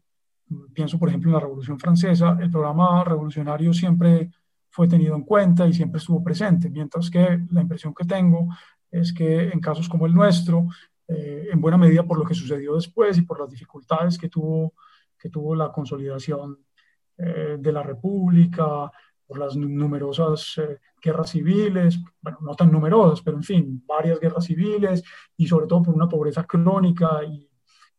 pienso 0.72 0.98
por 0.98 1.08
ejemplo 1.08 1.30
en 1.30 1.34
la 1.34 1.40
Revolución 1.40 1.78
Francesa, 1.78 2.36
el 2.40 2.50
programa 2.50 3.04
revolucionario 3.04 3.72
siempre 3.72 4.30
fue 4.70 4.88
tenido 4.88 5.14
en 5.14 5.22
cuenta 5.22 5.66
y 5.66 5.72
siempre 5.72 5.98
estuvo 5.98 6.22
presente, 6.22 6.68
mientras 6.68 7.08
que 7.08 7.40
la 7.50 7.60
impresión 7.60 7.94
que 7.94 8.04
tengo 8.04 8.48
es 8.90 9.12
que 9.12 9.50
en 9.50 9.60
casos 9.60 9.88
como 9.88 10.06
el 10.06 10.14
nuestro, 10.14 10.66
eh, 11.06 11.48
en 11.52 11.60
buena 11.60 11.76
medida 11.76 12.02
por 12.02 12.18
lo 12.18 12.24
que 12.24 12.34
sucedió 12.34 12.74
después 12.74 13.16
y 13.18 13.22
por 13.22 13.38
las 13.40 13.50
dificultades 13.50 14.18
que 14.18 14.28
tuvo, 14.28 14.74
que 15.18 15.30
tuvo 15.30 15.54
la 15.54 15.70
consolidación 15.70 16.58
eh, 17.16 17.56
de 17.58 17.72
la 17.72 17.82
República, 17.82 18.90
por 19.26 19.38
las 19.38 19.56
numerosas 19.56 20.58
eh, 20.58 20.78
guerras 21.00 21.30
civiles, 21.30 21.98
bueno, 22.20 22.38
no 22.40 22.54
tan 22.54 22.70
numerosas, 22.70 23.22
pero 23.22 23.36
en 23.36 23.42
fin, 23.42 23.84
varias 23.86 24.20
guerras 24.20 24.44
civiles 24.44 25.02
y 25.36 25.46
sobre 25.46 25.66
todo 25.66 25.82
por 25.82 25.94
una 25.94 26.08
pobreza 26.08 26.44
crónica 26.44 27.22
y, 27.24 27.48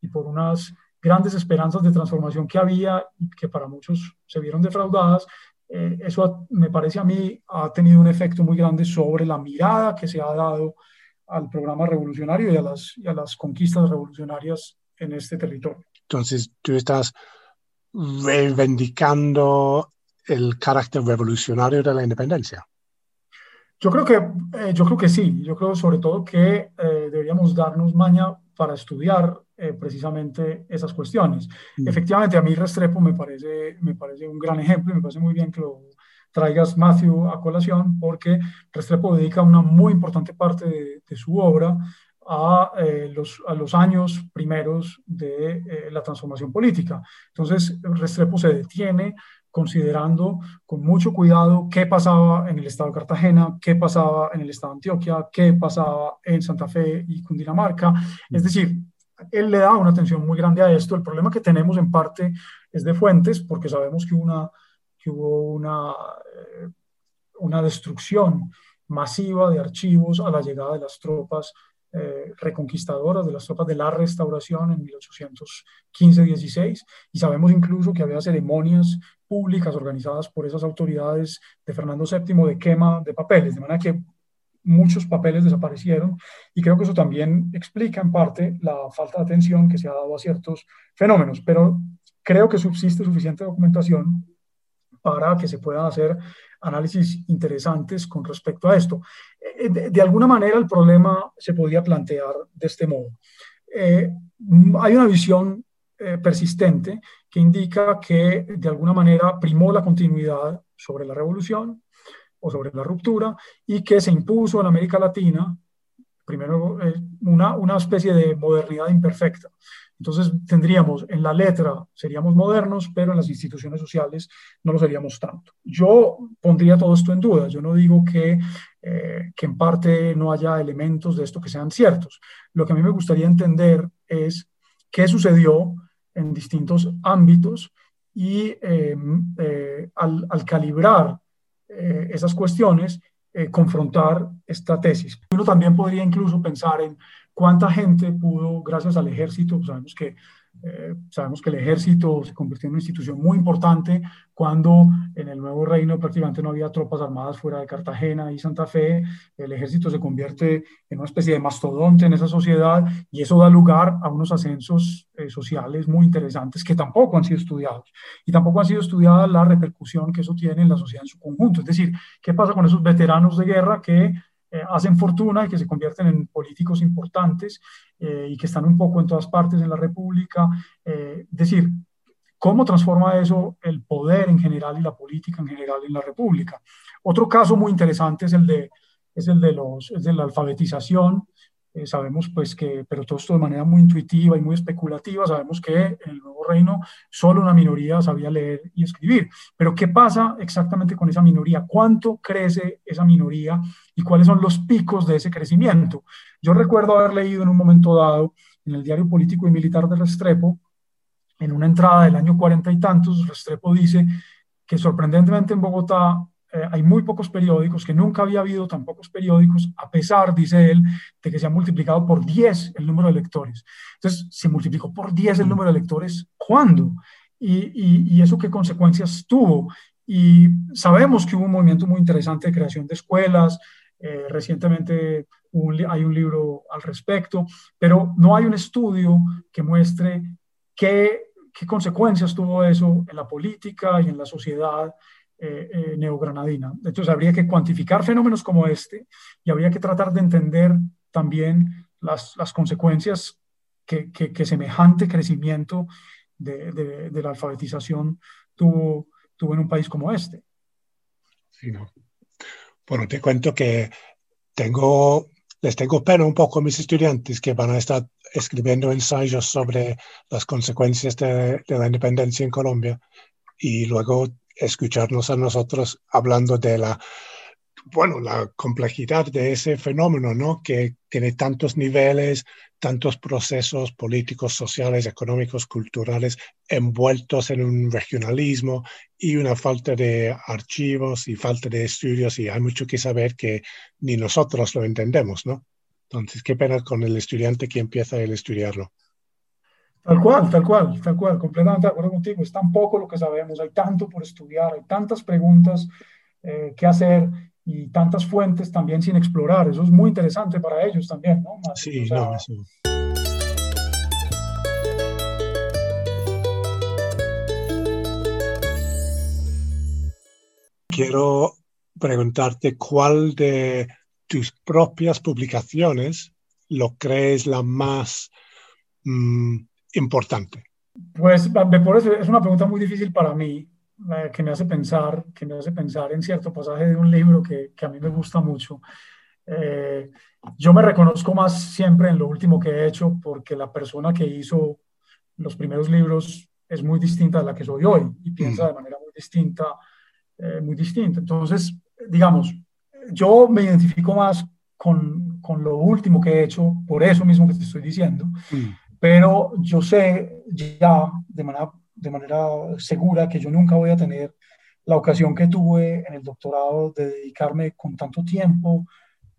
y 0.02 0.08
por 0.08 0.26
unas 0.26 0.74
grandes 1.02 1.34
esperanzas 1.34 1.84
de 1.84 1.92
transformación 1.92 2.48
que 2.48 2.58
había 2.58 3.06
y 3.20 3.30
que 3.30 3.48
para 3.48 3.68
muchos 3.68 4.16
se 4.26 4.40
vieron 4.40 4.62
defraudadas, 4.62 5.28
eso 5.68 6.46
me 6.52 6.70
parece 6.70 7.00
a 7.00 7.04
mí 7.04 7.42
ha 7.48 7.72
tenido 7.74 8.00
un 8.00 8.08
efecto 8.08 8.44
muy 8.44 8.56
grande 8.56 8.86
sobre 8.86 9.26
la 9.26 9.38
mirada 9.38 9.96
que 9.96 10.08
se 10.08 10.22
ha 10.22 10.34
dado 10.34 10.76
al 11.28 11.50
programa 11.50 11.86
revolucionario 11.88 12.52
y 12.52 12.58
a 12.58 12.62
las, 12.62 12.94
y 12.98 13.08
a 13.08 13.14
las 13.14 13.36
conquistas 13.36 13.90
revolucionarias 13.90 14.78
en 14.98 15.14
este 15.14 15.38
territorio. 15.38 15.86
Entonces, 16.02 16.52
tú 16.62 16.74
estás 16.74 17.14
reivindicando 17.94 19.92
el 20.26 20.58
carácter 20.58 21.04
revolucionario 21.04 21.84
de 21.84 21.94
la 21.94 22.04
independencia. 22.04 22.66
Yo 23.80 23.92
creo 23.92 24.06
que, 24.06 24.16
eh, 24.16 24.74
yo 24.74 24.86
creo 24.86 24.98
que 24.98 25.10
sí, 25.10 25.42
yo 25.44 25.56
creo 25.56 25.76
sobre 25.76 26.00
todo 26.00 26.24
que 26.24 26.72
eh, 26.78 27.10
deberíamos 27.12 27.54
darnos 27.54 27.94
maña 27.94 28.34
para 28.56 28.74
estudiar 28.74 29.38
eh, 29.58 29.74
precisamente 29.74 30.66
esas 30.70 30.94
cuestiones. 30.94 31.48
Mm. 31.78 31.88
Efectivamente, 31.88 32.38
a 32.38 32.42
mí 32.42 32.56
Restrepo 32.56 33.02
me 33.02 33.14
parece, 33.14 33.78
me 33.82 33.96
parece 33.96 34.28
un 34.28 34.40
gran 34.40 34.60
ejemplo 34.60 34.94
y 34.94 34.96
me 34.96 35.02
parece 35.02 35.20
muy 35.20 35.34
bien 35.34 35.52
que 35.52 35.62
lo, 35.62 35.82
traigas 36.36 36.78
Matthew 36.78 37.30
a 37.30 37.40
colación, 37.40 37.98
porque 37.98 38.38
Restrepo 38.74 39.16
dedica 39.16 39.42
una 39.42 39.62
muy 39.62 39.94
importante 39.94 40.34
parte 40.34 40.66
de, 41.08 41.16
su 41.16 41.38
obra 41.38 41.78
a, 42.28 42.72
eh, 42.78 43.10
los, 43.16 43.42
a, 43.48 43.54
los, 43.54 43.74
años 43.74 44.22
primeros 44.34 45.02
de 45.06 45.64
eh, 45.66 45.90
la 45.92 46.04
transformación 46.04 46.52
política. 46.52 47.02
Entonces, 47.30 47.80
Restrepo 47.82 48.38
se 48.38 48.50
detiene 48.50 49.16
considerando 49.56 50.42
con 50.66 50.84
mucho 50.84 51.14
cuidado 51.14 51.70
qué 51.72 51.86
pasaba 51.86 52.50
en 52.50 52.60
el 52.60 52.68
estado 52.68 52.90
de 52.90 52.96
Cartagena, 52.96 53.58
qué 53.62 53.74
pasaba 53.78 54.32
en 54.34 54.42
el 54.42 54.50
estado 54.50 54.74
de 54.74 54.78
Antioquia, 54.80 55.30
qué 55.32 55.54
pasaba 55.54 56.18
en 56.26 56.42
Santa 56.42 56.68
Fe 56.68 57.06
y 57.08 57.24
Cundinamarca. 57.24 57.94
Es 58.30 58.44
decir, 58.44 58.76
él 59.32 59.50
le 59.50 59.60
da 59.60 59.78
una 59.78 59.92
atención 59.92 60.28
muy 60.28 60.38
grande 60.38 60.62
a 60.62 60.74
esto. 60.74 60.94
El 60.94 61.04
problema 61.04 61.32
que 61.32 61.40
tenemos 61.40 61.78
en 61.78 61.90
parte 61.90 62.34
es 62.70 62.84
de 62.84 62.94
fuentes, 62.94 63.40
porque 63.40 63.70
sabemos 63.70 64.06
que 64.06 64.14
una 64.14 64.52
que 64.98 65.10
hubo 65.10 65.54
una, 65.54 65.94
eh, 65.94 66.68
una 67.40 67.62
destrucción 67.62 68.52
masiva 68.90 69.50
de 69.52 69.60
archivos 69.60 70.20
a 70.20 70.30
la 70.32 70.42
llegada 70.42 70.74
de 70.74 70.80
las 70.80 71.00
tropas 71.00 71.54
eh, 71.94 72.34
reconquistadoras, 72.40 73.26
de 73.26 73.32
las 73.32 73.46
tropas 73.46 73.68
de 73.68 73.76
la 73.76 73.90
restauración 73.90 74.74
en 74.74 74.86
1815-16, 74.86 76.84
y 77.14 77.20
sabemos 77.20 77.54
incluso 77.54 77.94
que 77.94 78.04
había 78.04 78.20
ceremonias 78.20 79.00
públicas 79.28 79.76
organizadas 79.76 80.30
por 80.30 80.46
esas 80.46 80.64
autoridades 80.64 81.40
de 81.66 81.74
Fernando 81.74 82.06
VII 82.06 82.48
de 82.48 82.58
quema 82.58 83.02
de 83.02 83.14
papeles, 83.14 83.56
de 83.56 83.62
manera 83.62 83.80
que 83.80 84.00
muchos 84.64 85.06
papeles 85.06 85.44
desaparecieron 85.44 86.18
y 86.54 86.62
creo 86.62 86.78
que 86.78 86.84
eso 86.84 86.94
también 86.94 87.52
explica 87.54 88.02
en 88.02 88.12
parte 88.12 88.58
la 88.62 88.90
falta 88.92 89.20
de 89.20 89.24
atención 89.24 89.70
que 89.70 89.78
se 89.78 89.88
ha 89.88 89.94
dado 89.94 90.16
a 90.16 90.20
ciertos 90.20 90.66
fenómenos, 90.96 91.42
pero 91.42 91.80
creo 92.24 92.50
que 92.50 92.58
subsiste 92.58 93.04
suficiente 93.04 93.44
documentación 93.44 94.26
para 95.02 95.38
que 95.38 95.48
se 95.48 95.60
puedan 95.60 95.86
hacer 95.86 96.18
análisis 96.62 97.24
interesantes 97.28 98.08
con 98.08 98.26
respecto 98.26 98.68
a 98.68 98.76
esto. 98.76 99.02
Eh, 99.40 99.70
de, 99.70 100.02
alguna 100.02 100.26
manera 100.26 100.58
el 100.58 100.66
problema 100.66 101.32
se 101.38 101.54
podría 101.54 101.84
plantear 101.84 102.34
de 102.54 102.68
este 102.68 102.88
modo. 102.88 103.10
Eh, 103.74 104.10
hay 104.80 104.96
una 104.96 105.06
visión 105.06 105.65
eh, 105.98 106.18
persistente 106.18 107.02
que 107.30 107.40
indica 107.40 108.00
que 108.00 108.46
de 108.48 108.70
alguna 108.70 108.94
manera 108.94 109.40
primó 109.40 109.72
la 109.72 109.84
continuidad 109.84 110.62
sobre 110.76 111.06
la 111.06 111.14
revolución 111.14 111.82
o 112.40 112.52
sobre 112.52 112.72
la 112.74 112.84
ruptura 112.84 113.36
y 113.66 113.84
que 113.84 114.02
se 114.02 114.12
impuso 114.12 114.60
en 114.60 114.68
América 114.68 115.00
Latina 115.00 115.58
primero 116.26 116.80
una, 117.22 117.56
una 117.56 117.78
especie 117.78 118.14
de 118.14 118.36
modernidad 118.36 118.90
imperfecta. 118.90 119.50
Entonces 120.00 120.32
tendríamos 120.46 121.06
en 121.08 121.24
la 121.24 121.34
letra, 121.34 121.86
seríamos 121.94 122.36
modernos, 122.36 122.90
pero 122.94 123.12
en 123.12 123.18
las 123.18 123.30
instituciones 123.30 123.80
sociales 123.80 124.28
no 124.64 124.74
lo 124.74 124.80
seríamos 124.80 125.20
tanto. 125.20 125.54
Yo 125.64 126.18
pondría 126.42 126.78
todo 126.78 126.94
esto 126.94 127.14
en 127.14 127.22
duda. 127.22 127.48
Yo 127.48 127.62
no 127.62 127.74
digo 127.76 128.04
que, 128.04 128.38
eh, 128.82 129.32
que 129.36 129.46
en 129.46 129.58
parte 129.58 130.14
no 130.16 130.32
haya 130.32 130.60
elementos 130.60 131.16
de 131.16 131.24
esto 131.24 131.40
que 131.40 131.50
sean 131.50 131.72
ciertos. 131.72 132.20
Lo 132.54 132.66
que 132.66 132.74
a 132.74 132.76
mí 132.76 132.82
me 132.82 132.90
gustaría 132.90 133.26
entender 133.26 133.88
es 134.08 134.50
qué 134.92 135.08
sucedió 135.08 135.76
en 136.16 136.34
distintos 136.34 136.92
ámbitos 137.04 137.72
y 138.14 138.56
em, 138.62 139.36
eh, 139.38 139.90
al, 139.96 140.26
al, 140.30 140.46
calibrar 140.46 141.20
eh, 141.68 142.10
esas 142.12 142.34
cuestiones, 142.34 143.00
confrontar 143.52 144.30
esta 144.48 144.80
tesis. 144.80 145.20
Uno 145.30 145.44
también 145.44 145.76
podría 145.76 146.02
incluso 146.02 146.42
pensar 146.42 146.80
en 146.80 146.98
cuánta 147.34 147.70
gente 147.70 148.10
pudo, 148.14 148.64
gracias 148.64 148.96
al 148.96 149.10
ejército, 149.10 149.62
sabemos 149.62 149.94
que, 149.94 150.16
eh, 150.64 150.96
sabemos 151.10 151.42
que 151.42 151.50
el 151.50 151.58
ejército 151.58 152.24
se 152.24 152.34
convirtió 152.34 152.68
en 152.68 152.74
una 152.74 152.80
institución 152.80 153.22
muy 153.22 153.38
importante 153.38 154.02
cuando 154.34 154.88
en 155.16 155.30
el 155.30 155.40
nuevo 155.40 155.66
reino 155.66 156.00
prácticamente 156.00 156.42
no 156.42 156.50
había 156.50 156.72
tropas 156.72 157.02
armadas 157.02 157.38
fuera 157.38 157.60
de 157.60 157.66
Cartagena 157.66 158.32
y 158.32 158.40
Santa 158.40 158.66
Fe, 158.66 159.04
el 159.38 159.52
ejército 159.52 159.90
se 159.90 160.00
convierte 160.00 160.64
en 160.90 160.98
una 160.98 161.06
especie 161.06 161.34
de 161.34 161.40
mastodonte 161.40 162.06
en 162.06 162.14
esa 162.14 162.28
sociedad 162.28 162.84
y 163.12 163.22
eso 163.22 163.38
da 163.38 163.50
lugar 163.50 163.98
a 164.02 164.10
unos 164.10 164.32
ascensos 164.32 165.08
eh, 165.16 165.30
sociales 165.30 165.88
muy 165.88 166.06
interesantes 166.06 166.64
que 166.64 166.76
tampoco 166.76 167.18
han 167.18 167.24
sido 167.24 167.40
estudiados 167.40 167.94
y 168.26 168.32
tampoco 168.32 168.60
han 168.60 168.66
sido 168.66 168.82
estudiadas 168.82 169.30
la 169.30 169.46
repercusión 169.46 170.12
que 170.12 170.22
eso 170.22 170.36
tiene 170.36 170.64
en 170.64 170.70
la 170.70 170.78
sociedad 170.78 171.04
en 171.04 171.08
su 171.08 171.20
conjunto. 171.20 171.62
Es 171.62 171.68
decir, 171.68 171.94
¿qué 172.22 172.34
pasa 172.34 172.54
con 172.54 172.66
esos 172.66 172.82
veteranos 172.82 173.38
de 173.38 173.46
guerra 173.46 173.82
que 173.82 174.14
eh, 174.52 174.62
hacen 174.70 174.98
fortuna 174.98 175.46
y 175.46 175.50
que 175.50 175.58
se 175.58 175.68
convierten 175.68 176.08
en 176.08 176.28
políticos 176.28 176.82
importantes 176.82 177.60
eh, 178.00 178.28
y 178.30 178.38
que 178.38 178.46
están 178.46 178.66
un 178.66 178.78
poco 178.78 179.00
en 179.00 179.08
todas 179.08 179.28
partes 179.28 179.62
en 179.62 179.70
la 179.70 179.76
República. 179.76 180.48
Eh, 180.84 181.26
es 181.32 181.38
decir, 181.38 181.70
¿cómo 182.38 182.64
transforma 182.64 183.18
eso 183.20 183.58
el 183.62 183.82
poder 183.84 184.30
en 184.30 184.40
general 184.40 184.78
y 184.78 184.82
la 184.82 184.96
política 184.96 185.42
en 185.42 185.48
general 185.48 185.80
en 185.86 185.94
la 185.94 186.02
República? 186.02 186.62
Otro 187.04 187.28
caso 187.28 187.56
muy 187.56 187.72
interesante 187.72 188.26
es 188.26 188.34
el 188.34 188.46
de, 188.46 188.70
es 189.14 189.28
el 189.28 189.42
de, 189.42 189.54
los, 189.54 189.92
es 189.92 190.04
de 190.04 190.14
la 190.14 190.24
alfabetización 190.24 191.28
eh, 191.76 191.86
sabemos 191.86 192.30
pues 192.34 192.56
que, 192.56 192.86
pero 192.88 193.04
todo 193.04 193.20
esto 193.20 193.34
de 193.34 193.40
manera 193.40 193.66
muy 193.66 193.82
intuitiva 193.82 194.38
y 194.38 194.42
muy 194.42 194.56
especulativa, 194.56 195.28
sabemos 195.28 195.60
que 195.60 195.76
en 195.76 195.98
el 196.06 196.20
nuevo 196.20 196.46
reino 196.48 196.80
solo 197.10 197.42
una 197.42 197.54
minoría 197.54 198.02
sabía 198.02 198.32
leer 198.32 198.72
y 198.74 198.86
escribir. 198.86 199.30
Pero 199.58 199.76
¿qué 199.76 199.90
pasa 199.90 200.38
exactamente 200.40 200.96
con 200.96 201.10
esa 201.10 201.22
minoría? 201.22 201.66
¿Cuánto 201.68 202.18
crece 202.18 202.80
esa 202.86 203.04
minoría 203.04 203.60
y 203.94 204.04
cuáles 204.04 204.26
son 204.26 204.42
los 204.42 204.60
picos 204.60 205.06
de 205.06 205.18
ese 205.18 205.30
crecimiento? 205.30 206.06
Yo 206.42 206.54
recuerdo 206.54 206.98
haber 206.98 207.14
leído 207.14 207.44
en 207.44 207.50
un 207.50 207.58
momento 207.58 207.94
dado 207.94 208.34
en 208.64 208.76
el 208.76 208.84
diario 208.84 209.08
político 209.10 209.46
y 209.46 209.52
militar 209.52 209.90
de 209.90 209.98
Restrepo, 209.98 210.58
en 211.40 211.52
una 211.52 211.66
entrada 211.66 212.06
del 212.06 212.16
año 212.16 212.38
cuarenta 212.38 212.72
y 212.72 212.80
tantos, 212.80 213.28
Restrepo 213.28 213.74
dice 213.74 214.08
que 214.66 214.78
sorprendentemente 214.78 215.54
en 215.54 215.60
Bogotá 215.60 216.26
eh, 216.56 216.70
hay 216.72 216.84
muy 216.84 217.04
pocos 217.04 217.30
periódicos, 217.30 217.86
que 217.86 217.94
nunca 217.94 218.22
había 218.22 218.40
habido 218.40 218.66
tan 218.66 218.86
pocos 218.86 219.10
periódicos, 219.10 219.70
a 219.76 219.92
pesar, 219.92 220.34
dice 220.34 220.72
él, 220.72 220.82
de 221.22 221.30
que 221.30 221.38
se 221.38 221.46
ha 221.46 221.50
multiplicado 221.50 222.06
por 222.06 222.26
10 222.26 222.76
el 222.76 222.88
número 222.88 223.10
de 223.10 223.16
lectores. 223.16 223.66
Entonces, 223.96 224.28
se 224.32 224.48
multiplicó 224.48 224.94
por 224.94 225.14
10 225.14 225.40
el 225.40 225.50
número 225.50 225.74
de 225.74 225.80
lectores, 225.80 226.30
¿cuándo? 226.38 226.94
Y, 227.38 228.16
y, 228.16 228.22
eso 228.22 228.38
qué 228.38 228.50
consecuencias 228.50 229.26
tuvo. 229.28 229.68
Y 230.08 230.48
sabemos 230.74 231.26
que 231.26 231.36
hubo 231.36 231.44
un 231.44 231.52
movimiento 231.52 231.86
muy 231.88 232.00
interesante 232.00 232.48
de 232.48 232.54
creación 232.54 232.88
de 232.88 232.94
escuelas, 232.94 233.60
eh, 234.00 234.28
recientemente 234.30 235.28
hay 235.90 236.04
un 236.04 236.14
libro 236.14 236.64
al 236.70 236.82
respecto, 236.82 237.46
pero 237.78 238.14
no 238.18 238.36
hay 238.36 238.46
un 238.46 238.54
estudio 238.54 239.18
que 239.52 239.62
muestre 239.62 240.22
qué, 240.74 241.32
qué 241.54 241.66
consecuencias 241.66 242.34
tuvo 242.34 242.64
eso 242.64 243.06
en 243.10 243.16
la 243.16 243.28
política 243.28 244.00
y 244.02 244.08
en 244.10 244.18
la 244.18 244.26
sociedad 244.26 244.94
eh, 245.38 245.70
eh, 245.70 245.96
neogranadina. 245.98 246.72
Entonces 246.86 247.10
habría 247.10 247.34
que 247.34 247.46
cuantificar 247.46 248.06
fenómenos 248.06 248.42
como 248.42 248.68
este 248.68 249.08
y 249.44 249.52
habría 249.52 249.70
que 249.70 249.80
tratar 249.80 250.14
de 250.14 250.22
entender 250.22 250.72
también 251.12 251.88
las, 252.00 252.38
las 252.38 252.54
consecuencias 252.54 253.38
que, 253.86 254.14
que, 254.14 254.46
semejante 254.46 255.10
crecimiento 255.10 255.88
de, 256.38 256.72
de, 256.72 257.22
la 257.22 257.32
alfabetización 257.32 258.20
tuvo, 258.56 259.08
tuvo 259.36 259.54
en 259.56 259.60
un 259.60 259.68
país 259.68 259.90
como 259.90 260.12
este. 260.12 260.44
Sí, 261.52 261.70
no. 261.70 261.86
Bueno, 262.88 263.06
te 263.08 263.20
cuento 263.20 263.54
que 263.54 263.92
tengo, 264.54 265.32
les 265.62 265.76
tengo 265.76 266.04
pena 266.04 266.26
un 266.26 266.34
poco 266.34 266.60
a 266.60 266.62
mis 266.62 266.80
estudiantes 266.80 267.42
que 267.42 267.54
van 267.54 267.72
a 267.72 267.78
estar 267.78 268.08
escribiendo 268.34 268.92
ensayos 268.92 269.46
sobre 269.46 269.98
las 270.30 270.46
consecuencias 270.46 271.18
de, 271.18 271.62
de 271.68 271.78
la 271.78 271.88
independencia 271.88 272.44
en 272.44 272.52
Colombia 272.52 273.00
y 273.58 273.86
luego 273.86 274.28
escucharnos 274.56 275.30
a 275.30 275.38
nosotros 275.38 276.02
hablando 276.10 276.58
de 276.58 276.78
la, 276.78 277.00
bueno, 277.86 278.20
la 278.20 278.52
complejidad 278.56 279.26
de 279.26 279.52
ese 279.52 279.78
fenómeno, 279.78 280.34
¿no? 280.34 280.62
Que 280.64 280.96
tiene 281.10 281.34
tantos 281.34 281.78
niveles, 281.78 282.46
tantos 282.80 283.18
procesos 283.18 283.92
políticos, 283.92 284.54
sociales, 284.54 285.06
económicos, 285.06 285.66
culturales 285.66 286.38
envueltos 286.68 287.52
en 287.52 287.64
un 287.64 287.92
regionalismo 287.92 288.84
y 289.18 289.36
una 289.36 289.56
falta 289.56 289.96
de 289.96 290.36
archivos 290.48 291.28
y 291.28 291.36
falta 291.36 291.70
de 291.70 291.86
estudios 291.86 292.40
y 292.40 292.50
hay 292.50 292.60
mucho 292.60 292.88
que 292.88 292.98
saber 292.98 293.36
que 293.36 293.62
ni 294.00 294.18
nosotros 294.18 294.74
lo 294.76 294.84
entendemos, 294.84 295.46
¿no? 295.46 295.66
Entonces, 296.10 296.44
qué 296.44 296.56
pena 296.56 296.84
con 296.84 297.04
el 297.04 297.18
estudiante 297.18 297.68
que 297.68 297.80
empieza 297.80 298.18
a 298.18 298.22
estudiarlo. 298.22 298.92
Tal 300.06 300.22
cual, 300.22 300.48
tal 300.52 300.64
cual, 300.64 301.02
tal 301.02 301.16
cual, 301.16 301.40
completamente 301.40 301.88
de 301.88 301.92
acuerdo 301.92 302.12
contigo. 302.12 302.44
Es 302.44 302.52
tan 302.52 302.72
poco 302.72 303.00
lo 303.00 303.08
que 303.08 303.18
sabemos, 303.18 303.60
hay 303.60 303.72
tanto 303.72 304.08
por 304.08 304.22
estudiar, 304.22 304.72
hay 304.76 304.84
tantas 304.84 305.24
preguntas 305.24 305.88
eh, 306.44 306.76
que 306.78 306.86
hacer 306.86 307.28
y 307.66 307.88
tantas 307.88 308.24
fuentes 308.24 308.72
también 308.72 309.02
sin 309.02 309.16
explorar. 309.16 309.68
Eso 309.68 309.82
es 309.82 309.90
muy 309.90 310.10
interesante 310.10 310.60
para 310.60 310.86
ellos 310.86 311.08
también, 311.08 311.42
¿no? 311.42 311.60
sí, 311.74 312.06
no, 312.08 312.36
eso. 312.36 312.54
Quiero 320.88 321.54
preguntarte 322.00 322.78
cuál 322.78 323.34
de 323.34 323.88
tus 324.28 324.52
propias 324.52 325.20
publicaciones 325.20 326.32
lo 326.70 326.96
crees 326.96 327.48
la 327.48 327.64
más 327.64 328.30
mm, 329.04 329.58
importante? 329.96 330.64
Pues 331.14 331.50
por 331.50 331.98
eso 331.98 332.14
es 332.14 332.30
una 332.30 332.40
pregunta 332.40 332.66
muy 332.66 332.80
difícil 332.80 333.12
para 333.12 333.34
mí, 333.34 333.68
eh, 334.12 334.32
que 334.34 334.44
me 334.44 334.52
hace 334.52 334.66
pensar, 334.66 335.26
que 335.34 335.46
me 335.46 335.58
hace 335.58 335.72
pensar 335.72 336.12
en 336.12 336.22
cierto 336.22 336.52
pasaje 336.54 336.88
de 336.88 336.96
un 336.96 337.10
libro 337.10 337.42
que, 337.42 337.72
que 337.76 337.86
a 337.86 337.90
mí 337.90 338.00
me 338.00 338.10
gusta 338.10 338.40
mucho. 338.40 338.82
Eh, 339.46 340.10
yo 340.58 340.74
me 340.74 340.82
reconozco 340.82 341.34
más 341.34 341.62
siempre 341.62 342.10
en 342.10 342.18
lo 342.18 342.28
último 342.28 342.60
que 342.60 342.70
he 342.70 342.88
hecho 342.88 343.20
porque 343.22 343.56
la 343.56 343.72
persona 343.72 344.14
que 344.14 344.26
hizo 344.26 344.80
los 345.38 345.56
primeros 345.56 345.90
libros 345.90 346.50
es 346.68 346.82
muy 346.82 347.00
distinta 347.00 347.40
a 347.40 347.44
la 347.44 347.54
que 347.54 347.64
soy 347.64 347.86
hoy 347.86 348.12
y 348.24 348.32
piensa 348.32 348.64
mm. 348.64 348.68
de 348.68 348.74
manera 348.74 348.98
muy 349.00 349.12
distinta, 349.16 349.66
eh, 350.38 350.62
muy 350.62 350.76
distinta. 350.76 351.20
Entonces, 351.20 351.78
digamos, 352.10 352.54
yo 353.12 353.48
me 353.48 353.64
identifico 353.64 354.16
más 354.16 354.46
con, 354.78 355.40
con, 355.42 355.64
lo 355.64 355.78
último 355.78 356.20
que 356.20 356.32
he 356.32 356.44
hecho, 356.44 356.74
por 356.88 357.04
eso 357.04 357.24
mismo 357.24 357.48
que 357.48 357.54
te 357.54 357.64
estoy 357.64 357.82
diciendo. 357.82 358.26
Mm 358.52 358.85
pero 359.06 359.54
yo 359.60 359.84
sé 359.84 360.42
ya 360.52 361.12
de 361.28 361.44
manera, 361.44 361.72
de 361.94 362.10
manera 362.10 362.48
segura 362.80 363.30
que 363.30 363.40
yo 363.40 363.52
nunca 363.52 363.76
voy 363.76 363.92
a 363.92 363.96
tener 363.96 364.34
la 364.86 364.98
ocasión 364.98 365.36
que 365.36 365.48
tuve 365.48 366.04
en 366.08 366.16
el 366.16 366.24
doctorado 366.24 366.92
de 366.92 367.12
dedicarme 367.12 367.74
con 367.74 367.96
tanto 367.96 368.24
tiempo, 368.24 368.88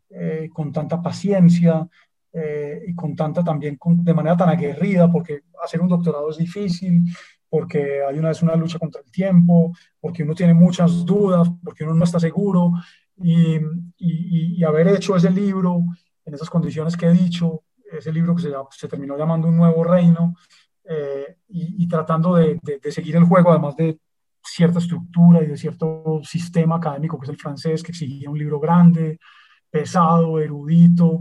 eh, 0.09 0.49
con 0.55 0.71
tanta 0.71 1.03
paciencia 1.03 1.85
eh, 2.33 2.81
y 2.87 2.95
con 2.95 3.17
tanta 3.17 3.43
también 3.43 3.77
de 3.85 4.15
manera 4.15 4.37
tan 4.37 4.51
aguerrida, 4.51 5.11
porque 5.11 5.41
hacer 5.61 5.81
un 5.81 5.89
doctorado 5.89 6.31
es 6.31 6.37
difícil, 6.37 7.03
porque 7.49 8.05
hay 8.09 8.21
una 8.21 8.29
vez 8.29 8.43
una 8.45 8.55
lucha 8.55 8.79
contra 8.79 9.01
el 9.01 9.11
tiempo, 9.11 9.73
porque 10.01 10.23
uno 10.23 10.37
tiene 10.37 10.55
muchas 10.55 11.05
dudas, 11.05 11.51
porque 11.65 11.83
uno 11.83 11.95
no 11.95 12.05
está 12.05 12.21
seguro, 12.21 12.71
y, 13.17 13.57
y, 13.57 14.59
y 14.59 14.63
haber 14.63 14.87
hecho 14.87 15.17
ese 15.17 15.31
libro 15.33 15.83
en 16.25 16.35
esas 16.35 16.49
condiciones 16.49 16.97
que 16.97 17.07
he 17.07 17.13
dicho, 17.13 17.65
ese 17.93 18.13
libro 18.13 18.35
que 18.35 18.43
se, 18.43 18.53
se 18.71 18.89
terminó 18.89 19.17
llamando 19.17 19.49
Un 19.49 19.57
Nuevo 19.57 19.85
Reino, 19.85 20.35
eh, 20.89 21.39
y, 21.49 21.89
tratando 21.89 22.37
de, 22.37 22.61
de, 22.63 22.93
seguir 22.93 23.17
el 23.17 23.25
juego, 23.25 23.51
además 23.51 23.77
de 23.77 23.99
cierta 24.41 24.79
estructura 24.79 25.43
y 25.43 25.47
de 25.49 25.57
cierto 25.57 26.21
sistema 26.23 26.77
académico 26.77 27.19
que 27.19 27.25
es 27.25 27.31
el 27.31 27.39
francés, 27.39 27.83
que 27.83 27.91
exigía 27.91 28.31
un 28.31 28.39
libro 28.39 28.61
grande, 28.61 29.19
pesado, 29.69 30.39
erudito. 30.39 31.21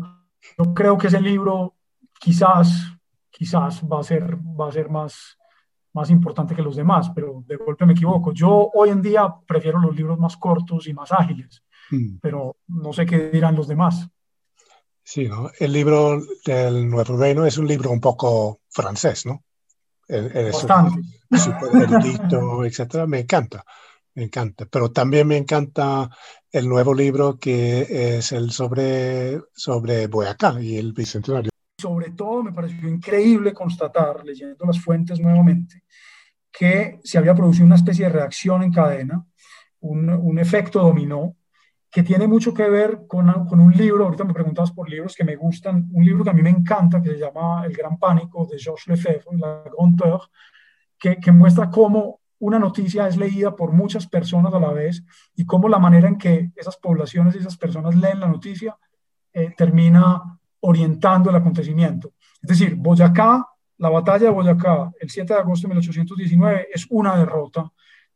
Yo 0.57 0.73
creo 0.73 0.97
que 0.97 1.07
ese 1.07 1.19
libro 1.19 1.75
quizás, 2.19 2.95
quizás 3.31 3.83
va 3.83 4.01
a 4.01 4.03
ser, 4.03 4.37
va 4.37 4.69
a 4.69 4.71
ser 4.71 4.89
más, 4.89 5.35
más 5.93 6.11
importante 6.11 6.53
que 6.53 6.61
los 6.61 6.75
demás, 6.75 7.09
pero 7.15 7.43
de 7.47 7.55
golpe 7.55 7.87
me 7.87 7.93
equivoco. 7.93 8.33
Yo 8.33 8.69
hoy 8.73 8.89
en 8.89 9.01
día 9.01 9.33
prefiero 9.47 9.79
los 9.79 9.95
libros 9.95 10.19
más 10.19 10.37
cortos 10.37 10.87
y 10.87 10.93
más 10.93 11.11
ágiles, 11.11 11.63
mm. 11.89 12.17
pero 12.21 12.57
no 12.67 12.93
sé 12.93 13.05
qué 13.05 13.31
dirán 13.31 13.55
los 13.55 13.67
demás. 13.67 14.07
Sí, 15.07 15.27
¿no? 15.27 15.51
El 15.59 15.71
libro 15.71 16.19
del 16.43 16.89
Nuevo 16.89 17.15
Reino 17.15 17.45
es 17.45 17.59
un 17.59 17.67
libro 17.67 17.91
un 17.91 18.01
poco 18.01 18.61
francés, 18.69 19.27
¿no? 19.27 19.43
Bastante. 20.09 20.99
Súper 21.31 21.83
erudito, 21.83 22.65
etcétera. 22.65 23.05
Me 23.05 23.19
encanta, 23.19 23.63
me 24.15 24.23
encanta. 24.23 24.65
Pero 24.65 24.91
también 24.91 25.27
me 25.27 25.37
encanta 25.37 26.09
el 26.51 26.67
nuevo 26.67 26.91
libro 26.95 27.37
que 27.37 28.17
es 28.17 28.31
el 28.31 28.49
sobre, 28.49 29.39
sobre 29.53 30.07
Boyacá 30.07 30.59
y 30.59 30.77
el 30.77 30.91
Bicentenario. 30.91 31.51
Sobre 31.79 32.09
todo 32.11 32.41
me 32.41 32.51
pareció 32.51 32.89
increíble 32.89 33.53
constatar, 33.53 34.25
leyendo 34.25 34.65
las 34.65 34.81
fuentes 34.81 35.19
nuevamente, 35.19 35.83
que 36.51 36.99
se 37.03 37.19
había 37.19 37.35
producido 37.35 37.67
una 37.67 37.75
especie 37.75 38.05
de 38.05 38.11
reacción 38.11 38.63
en 38.63 38.73
cadena, 38.73 39.23
un, 39.81 40.09
un 40.09 40.39
efecto 40.39 40.81
dominó, 40.81 41.35
que 41.95 42.03
tiene 42.03 42.27
mucho 42.27 42.53
que 42.53 42.69
ver 42.69 43.07
con, 43.07 43.47
con, 43.47 43.61
un 43.61 43.71
libro, 43.71 44.03
ahorita 44.03 44.25
me 44.25 44.33
preguntabas 44.33 44.73
por 44.73 44.89
libros 44.89 45.15
que 45.15 45.23
me 45.23 45.37
gustan, 45.37 45.87
un 45.93 46.03
libro 46.03 46.25
que 46.25 46.29
a 46.29 46.33
mí 46.33 46.41
me 46.41 46.49
encanta, 46.49 47.01
que 47.01 47.11
se 47.11 47.19
llama 47.19 47.63
El 47.65 47.71
Gran 47.71 47.97
Pánico, 47.97 48.45
de 48.51 48.59
Georges 48.59 48.87
Lefebvre, 48.87 49.37
La 49.39 49.63
Grande 49.63 50.03
Peur, 50.03 50.19
que, 50.99 51.15
que 51.15 51.31
muestra 51.31 51.69
cómo 51.69 52.19
una 52.39 52.59
noticia 52.59 53.07
es 53.07 53.15
leída 53.15 53.55
por 53.55 53.71
muchas 53.71 54.07
personas 54.07 54.53
a 54.53 54.59
la 54.59 54.73
vez 54.73 55.05
y 55.37 55.45
cómo 55.45 55.69
la 55.69 55.79
manera 55.79 56.09
en 56.09 56.17
que 56.17 56.51
esas 56.57 56.75
poblaciones 56.75 57.33
y 57.33 57.37
esas 57.37 57.55
personas 57.55 57.95
leen 57.95 58.19
la 58.19 58.27
noticia 58.27 58.77
eh, 59.31 59.53
termina 59.55 60.21
orientando 60.59 61.29
el 61.29 61.37
acontecimiento. 61.37 62.11
Es 62.41 62.49
decir, 62.49 62.75
Boyacá, 62.75 63.47
la 63.77 63.89
batalla 63.89 64.25
de 64.25 64.31
Boyacá, 64.31 64.91
el 64.99 65.09
7 65.09 65.33
de 65.33 65.39
agosto 65.39 65.69
de 65.69 65.75
1819, 65.75 66.67
es 66.73 66.87
una 66.89 67.15
derrota 67.15 67.71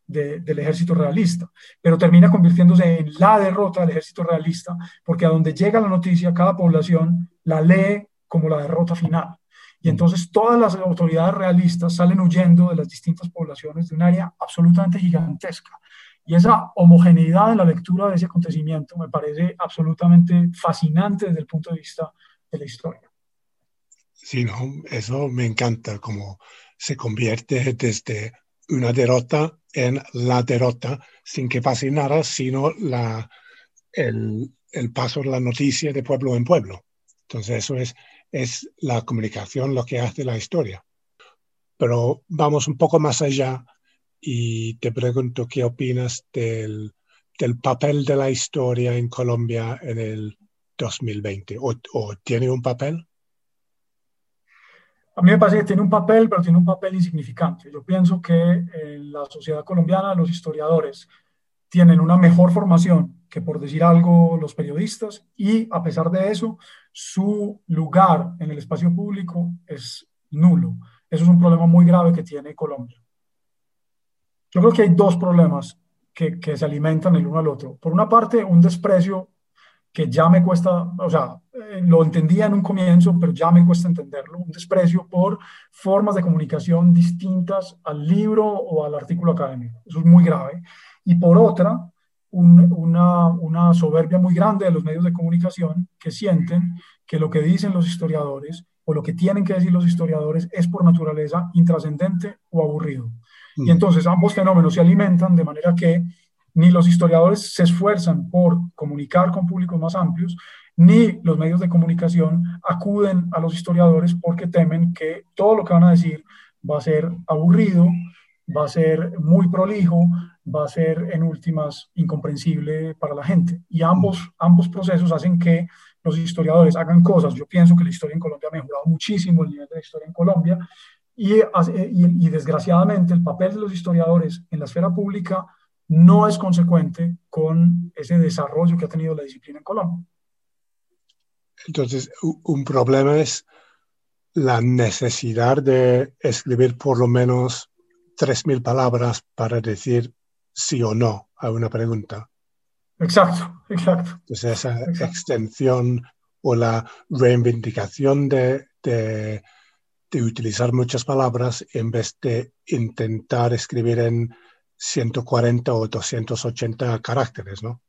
del 0.09 0.59
ejército 0.59 0.95
realista, 0.95 1.51
pero 1.79 1.97
termina 1.97 2.31
convirtiéndose 2.31 2.99
en 2.99 3.13
la 3.19 3.39
derrota 3.39 3.81
del 3.81 3.91
ejército 3.91 4.23
realista, 4.23 4.75
porque 5.05 5.25
a 5.25 5.29
donde 5.29 5.53
llega 5.53 5.79
la 5.79 5.87
noticia, 5.87 6.33
cada 6.33 6.57
población 6.57 7.29
la 7.43 7.61
lee 7.61 8.07
como 8.27 8.49
la 8.49 8.63
derrota 8.63 8.95
final. 8.95 9.35
Y 9.79 9.89
entonces 9.89 10.31
todas 10.31 10.59
las 10.59 10.75
autoridades 10.75 11.35
realistas 11.35 11.95
salen 11.95 12.19
huyendo 12.19 12.69
de 12.69 12.75
las 12.75 12.89
distintas 12.89 13.29
poblaciones 13.29 13.89
de 13.89 13.95
un 13.95 14.01
área 14.01 14.33
absolutamente 14.39 14.99
gigantesca. 14.99 15.79
Y 16.25 16.33
esa 16.35 16.71
homogeneidad 16.75 17.51
en 17.51 17.57
la 17.59 17.65
lectura 17.65 18.07
de 18.07 18.15
ese 18.15 18.25
acontecimiento 18.25 18.97
me 18.97 19.09
parece 19.09 19.55
absolutamente 19.59 20.49
fascinante 20.59 21.27
desde 21.27 21.39
el 21.39 21.45
punto 21.45 21.69
de 21.69 21.77
vista 21.77 22.11
de 22.51 22.57
la 22.57 22.65
historia. 22.65 23.11
Sí, 24.11 24.43
no, 24.43 24.53
eso 24.89 25.27
me 25.29 25.45
encanta, 25.45 25.99
como 25.99 26.39
se 26.77 26.97
convierte 26.97 27.73
desde 27.73 28.33
una 28.69 28.93
derrota 28.93 29.57
en 29.73 30.01
la 30.13 30.43
derrota 30.43 30.99
sin 31.23 31.47
que 31.49 31.61
pase 31.61 31.91
nada, 31.91 32.23
sino 32.23 32.71
la, 32.71 33.29
el, 33.91 34.51
el 34.71 34.91
paso 34.91 35.21
de 35.21 35.29
la 35.29 35.39
noticia 35.39 35.93
de 35.93 36.03
pueblo 36.03 36.35
en 36.35 36.43
pueblo. 36.43 36.85
Entonces 37.27 37.63
eso 37.63 37.75
es 37.75 37.95
es 38.31 38.69
la 38.77 39.01
comunicación 39.01 39.73
lo 39.73 39.85
que 39.85 39.99
hace 39.99 40.23
la 40.23 40.37
historia. 40.37 40.83
Pero 41.77 42.23
vamos 42.27 42.67
un 42.67 42.77
poco 42.77 42.99
más 42.99 43.21
allá 43.21 43.65
y 44.19 44.75
te 44.75 44.91
pregunto 44.91 45.47
qué 45.47 45.63
opinas 45.63 46.25
del, 46.33 46.93
papel 47.61 48.03
de 48.03 48.15
la 48.15 48.29
historia 48.29 48.95
en 48.97 49.07
Colombia 49.07 49.79
en 49.81 49.97
el 49.97 50.37
2020. 50.77 51.57
¿O, 51.59 52.15
tiene 52.23 52.49
un 52.49 52.61
papel? 52.61 53.07
A 55.19 55.21
mí 55.21 55.31
me 55.31 55.37
parece 55.37 55.57
que 55.57 55.65
tiene 55.65 55.81
un 55.81 55.89
papel, 55.89 56.29
pero 56.29 56.41
tiene 56.41 56.57
un 56.57 56.63
papel 56.63 56.95
insignificante. 56.95 57.69
Yo 57.69 57.83
pienso 57.83 58.21
que 58.21 58.33
en 58.41 59.11
la 59.11 59.25
sociedad 59.25 59.65
colombiana 59.65 60.15
los 60.15 60.29
historiadores 60.29 61.09
tienen 61.67 61.99
una 61.99 62.15
mejor 62.15 62.53
formación 62.53 63.25
que, 63.29 63.41
por 63.41 63.59
decir 63.59 63.83
algo, 63.83 64.37
los 64.39 64.55
periodistas 64.55 65.27
y, 65.35 65.67
a 65.71 65.83
pesar 65.83 66.09
de 66.09 66.31
eso, 66.31 66.57
su 66.93 67.61
lugar 67.67 68.35
en 68.39 68.51
el 68.51 68.59
espacio 68.59 68.95
público 68.95 69.51
es 69.67 70.07
nulo. 70.31 70.77
Eso 71.09 71.25
es 71.25 71.29
un 71.29 71.37
problema 71.37 71.65
muy 71.65 71.85
grave 71.85 72.13
que 72.13 72.23
tiene 72.23 72.55
Colombia. 72.55 73.03
Yo 74.51 74.61
creo 74.61 74.71
que 74.71 74.83
hay 74.83 74.95
dos 74.95 75.17
problemas 75.17 75.77
que, 76.13 76.39
que 76.39 76.55
se 76.55 76.63
alimentan 76.63 77.17
el 77.17 77.27
uno 77.27 77.39
al 77.39 77.47
otro. 77.49 77.75
Por 77.75 77.91
una 77.91 78.07
parte, 78.07 78.41
un 78.41 78.61
desprecio 78.61 79.27
que 79.99 80.09
ya 80.09 80.29
me 80.29 80.41
cuesta, 80.41 80.93
o 80.97 81.09
sea, 81.09 81.35
eh, 81.51 81.81
lo 81.83 82.01
entendía 82.01 82.45
en 82.45 82.53
un 82.53 82.61
comienzo, 82.61 83.17
pero 83.19 83.33
ya 83.33 83.51
me 83.51 83.65
cuesta 83.65 83.89
entenderlo, 83.89 84.37
un 84.37 84.49
desprecio 84.49 85.05
por 85.09 85.37
formas 85.71 86.15
de 86.15 86.21
comunicación 86.21 86.93
distintas 86.93 87.77
al 87.83 88.07
libro 88.07 88.45
o 88.45 88.85
al 88.85 88.95
artículo 88.95 89.33
académico. 89.33 89.81
Eso 89.85 89.99
es 89.99 90.05
muy 90.05 90.23
grave. 90.23 90.63
Y 91.03 91.15
por 91.15 91.37
otra, 91.37 91.77
una, 92.31 93.27
una 93.27 93.73
soberbia 93.73 94.19
muy 94.19 94.33
grande 94.33 94.63
de 94.63 94.71
los 94.71 94.85
medios 94.85 95.03
de 95.03 95.11
comunicación 95.11 95.89
que 95.99 96.11
sienten 96.11 96.75
que 97.05 97.19
lo 97.19 97.29
que 97.29 97.41
dicen 97.41 97.73
los 97.73 97.85
historiadores 97.85 98.65
o 98.85 98.93
lo 98.93 99.03
que 99.03 99.11
tienen 99.11 99.43
que 99.43 99.55
decir 99.55 99.73
los 99.73 99.85
historiadores 99.85 100.47
es 100.53 100.69
por 100.69 100.85
naturaleza 100.85 101.49
intrascendente 101.55 102.37
o 102.51 102.63
aburrido. 102.63 103.11
Y 103.57 103.63
mm. 103.63 103.71
entonces 103.71 104.07
ambos 104.07 104.33
fenómenos 104.33 104.75
se 104.75 104.79
alimentan 104.79 105.35
de 105.35 105.43
manera 105.43 105.75
que 105.75 106.05
ni 106.53 106.69
los 106.71 106.87
historiadores 106.87 107.53
se 107.53 107.63
esfuerzan 107.63 108.29
por 108.29 108.57
comunicar 108.75 109.31
con 109.31 109.47
públicos 109.47 109.79
más 109.79 109.95
amplios, 109.95 110.35
ni 110.75 111.19
los 111.23 111.37
medios 111.37 111.59
de 111.59 111.69
comunicación 111.69 112.43
acuden 112.63 113.27
a 113.31 113.39
los 113.39 113.53
historiadores 113.53 114.15
porque 114.15 114.47
temen 114.47 114.93
que 114.93 115.23
todo 115.35 115.55
lo 115.55 115.65
que 115.65 115.73
van 115.73 115.83
a 115.83 115.91
decir 115.91 116.23
va 116.67 116.77
a 116.77 116.81
ser 116.81 117.11
aburrido, 117.27 117.87
va 118.55 118.65
a 118.65 118.69
ser 118.69 119.19
muy 119.19 119.49
prolijo, 119.49 120.05
va 120.47 120.65
a 120.65 120.69
ser 120.69 121.09
en 121.11 121.23
últimas 121.23 121.91
incomprensible 121.95 122.95
para 122.95 123.13
la 123.13 123.23
gente. 123.23 123.61
Y 123.69 123.81
ambos, 123.81 124.31
ambos 124.39 124.69
procesos 124.69 125.11
hacen 125.11 125.37
que 125.37 125.67
los 126.03 126.17
historiadores 126.17 126.75
hagan 126.75 127.03
cosas. 127.03 127.33
Yo 127.33 127.45
pienso 127.45 127.75
que 127.75 127.83
la 127.83 127.89
historia 127.89 128.13
en 128.13 128.19
Colombia 128.19 128.49
ha 128.49 128.55
mejorado 128.55 128.85
muchísimo 128.85 129.43
el 129.43 129.49
nivel 129.49 129.67
de 129.67 129.75
la 129.75 129.81
historia 129.81 130.07
en 130.07 130.13
Colombia 130.13 130.57
y, 131.15 131.33
y, 131.33 132.25
y 132.25 132.29
desgraciadamente 132.29 133.13
el 133.13 133.21
papel 133.21 133.55
de 133.55 133.59
los 133.59 133.73
historiadores 133.73 134.43
en 134.49 134.59
la 134.59 134.65
esfera 134.65 134.89
pública 134.93 135.45
no 135.89 136.27
es 136.27 136.37
consecuente 136.37 137.17
con 137.29 137.91
ese 137.95 138.17
desarrollo 138.17 138.77
que 138.77 138.85
ha 138.85 138.89
tenido 138.89 139.15
la 139.15 139.23
disciplina 139.23 139.59
en 139.59 139.63
Colombia. 139.63 140.05
Entonces, 141.67 142.09
un 142.21 142.63
problema 142.63 143.17
es 143.17 143.45
la 144.33 144.61
necesidad 144.61 145.61
de 145.61 146.15
escribir 146.19 146.77
por 146.77 146.99
lo 146.99 147.07
menos 147.07 147.69
3.000 148.17 148.61
palabras 148.61 149.23
para 149.35 149.59
decir 149.59 150.13
sí 150.53 150.81
o 150.83 150.93
no 150.93 151.29
a 151.37 151.51
una 151.51 151.69
pregunta. 151.69 152.29
Exacto, 152.99 153.63
exacto. 153.69 154.11
Entonces 154.11 154.65
esa 154.65 154.81
extensión 155.05 156.03
o 156.41 156.55
la 156.55 156.89
reivindicación 157.09 158.29
de, 158.29 158.67
de, 158.83 159.41
utilizar 160.21 160.73
muchas 160.73 161.05
palabras 161.05 161.65
en 161.73 161.91
vez 161.91 162.17
de 162.21 162.53
intentar 162.65 163.53
escribir 163.53 163.99
en 163.99 164.35
140 164.79 165.73
o 165.73 165.87
280 165.87 166.99
caracteres, 166.99 167.61
¿no? 167.61 167.81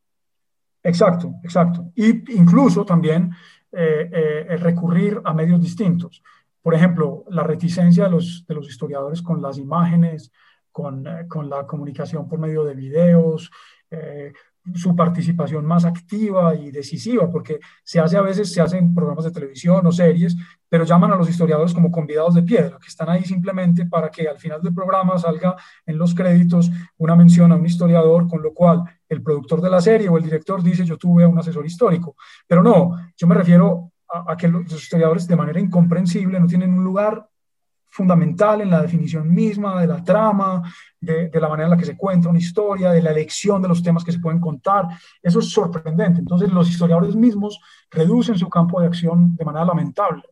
Exacto, 0.82 1.34
exacto. 1.44 1.92
Y 1.94 2.34
incluso 2.36 2.84
también 2.84 3.30
eh, 3.72 4.10
eh, 4.12 4.56
recurrir 4.56 5.20
a 5.24 5.32
medios 5.32 5.60
distintos. 5.60 6.22
Por 6.60 6.74
ejemplo, 6.74 7.24
la 7.28 7.44
reticencia 7.44 8.04
de 8.04 8.10
los, 8.10 8.44
de 8.46 8.54
los 8.54 8.68
historiadores 8.68 9.22
con 9.22 9.40
las 9.40 9.58
imágenes, 9.58 10.32
con, 10.72 11.06
eh, 11.06 11.26
con, 11.28 11.48
la 11.48 11.66
comunicación 11.66 12.28
por 12.28 12.38
medio 12.38 12.64
de 12.64 12.74
videos, 12.74 13.50
su 14.74 14.94
participación 14.94 15.64
más 15.66 15.84
activa 15.84 16.54
y 16.54 16.70
decisiva, 16.70 17.28
porque 17.28 17.58
se 17.82 17.98
hace 17.98 18.16
a 18.16 18.22
veces, 18.22 18.52
se 18.52 18.60
hacen 18.60 18.94
programas 18.94 19.24
de 19.24 19.32
televisión 19.32 19.84
o 19.84 19.90
series, 19.90 20.36
pero 20.70 20.84
llaman 20.84 21.12
a 21.12 21.16
los 21.16 21.28
historiadores 21.28 21.74
como 21.74 21.90
convidados 21.90 22.36
de 22.36 22.44
piedra, 22.44 22.78
que 22.80 22.86
están 22.86 23.10
ahí 23.10 23.24
simplemente 23.24 23.86
para 23.86 24.08
que 24.08 24.28
al 24.28 24.38
final 24.38 24.62
del 24.62 24.72
programa 24.72 25.18
salga 25.18 25.56
en 25.84 25.98
los 25.98 26.14
créditos 26.14 26.70
una 26.96 27.16
mención 27.16 27.50
a 27.50 27.56
un 27.56 27.66
historiador, 27.66 28.28
con 28.28 28.40
lo 28.40 28.54
cual 28.54 28.84
el 29.08 29.20
productor 29.20 29.60
de 29.60 29.68
la 29.68 29.80
serie 29.80 30.08
o 30.08 30.16
el 30.16 30.22
director 30.22 30.62
dice 30.62 30.84
yo 30.84 30.96
tuve 30.96 31.24
a 31.24 31.28
un 31.28 31.38
asesor 31.38 31.66
histórico. 31.66 32.14
Pero 32.46 32.62
no, 32.62 32.96
yo 33.16 33.26
me 33.26 33.34
refiero 33.34 33.90
a, 34.08 34.36
que 34.36 34.46
los 34.46 34.72
historiadores 34.72 35.26
de 35.26 35.36
manera 35.36 35.58
incomprensible 35.58 36.38
no 36.38 36.46
tienen 36.46 36.72
un 36.72 36.84
lugar 36.84 37.26
fundamental 37.92 38.60
en 38.60 38.70
la 38.70 38.82
definición 38.82 39.34
misma 39.34 39.80
de 39.80 39.88
la 39.88 40.04
trama, 40.04 40.62
de, 41.00 41.28
de, 41.28 41.40
la 41.40 41.48
manera 41.48 41.66
en 41.66 41.70
la 41.72 41.76
que 41.76 41.84
se 41.84 41.96
cuenta 41.96 42.28
una 42.28 42.38
historia, 42.38 42.92
de 42.92 43.02
la 43.02 43.10
elección 43.10 43.60
de 43.60 43.66
los 43.66 43.82
temas 43.82 44.04
que 44.04 44.12
se 44.12 44.20
pueden 44.20 44.38
contar. 44.38 44.86
Eso 45.20 45.40
es 45.40 45.50
sorprendente. 45.50 46.20
Entonces 46.20 46.52
los 46.52 46.70
historiadores 46.70 47.16
mismos 47.16 47.60
reducen 47.90 48.38
su 48.38 48.48
campo 48.48 48.80
de 48.80 48.86
acción 48.86 49.34
de 49.34 49.44
manera 49.44 49.64
lamentable. 49.64 50.22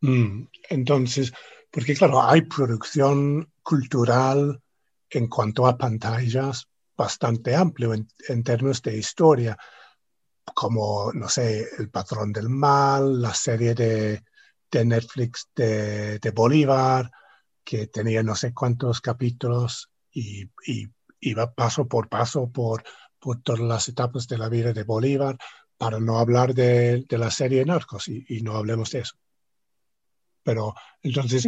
Mm, 0.00 0.44
entonces, 0.70 1.32
porque 1.70 1.94
claro, 1.94 2.22
hay 2.22 2.42
producción 2.42 3.52
cultural 3.62 4.62
en 5.10 5.28
cuanto 5.28 5.66
a 5.66 5.76
pantallas 5.76 6.68
bastante 6.96 7.54
amplio 7.54 7.94
en, 7.94 8.42
términos 8.42 8.82
de 8.82 8.96
historia, 8.98 9.56
como, 10.54 11.12
no 11.12 11.28
sé, 11.28 11.68
El 11.78 11.90
patrón 11.90 12.32
del 12.32 12.48
mal, 12.48 13.22
la 13.22 13.34
serie 13.34 13.74
de, 13.74 14.22
Netflix 14.84 15.48
de, 15.54 16.32
Bolívar, 16.34 17.10
que 17.64 17.86
tenía 17.86 18.22
no 18.22 18.34
sé 18.34 18.52
cuántos 18.52 19.00
capítulos 19.00 19.90
y, 20.12 20.50
iba 21.20 21.52
paso 21.52 21.86
por 21.88 22.08
paso 22.08 22.48
por, 22.50 22.84
por 23.18 23.42
todas 23.42 23.60
las 23.60 23.88
etapas 23.88 24.28
de 24.28 24.38
la 24.38 24.48
vida 24.48 24.72
de 24.72 24.84
Bolívar, 24.84 25.36
para 25.76 26.00
no 26.00 26.18
hablar 26.18 26.54
de, 26.54 27.06
la 27.10 27.30
serie 27.30 27.64
Narcos 27.64 28.08
y, 28.08 28.40
no 28.42 28.56
hablemos 28.56 28.90
de 28.90 29.00
eso. 29.00 29.16
Pero 30.48 30.74
entonces, 31.02 31.46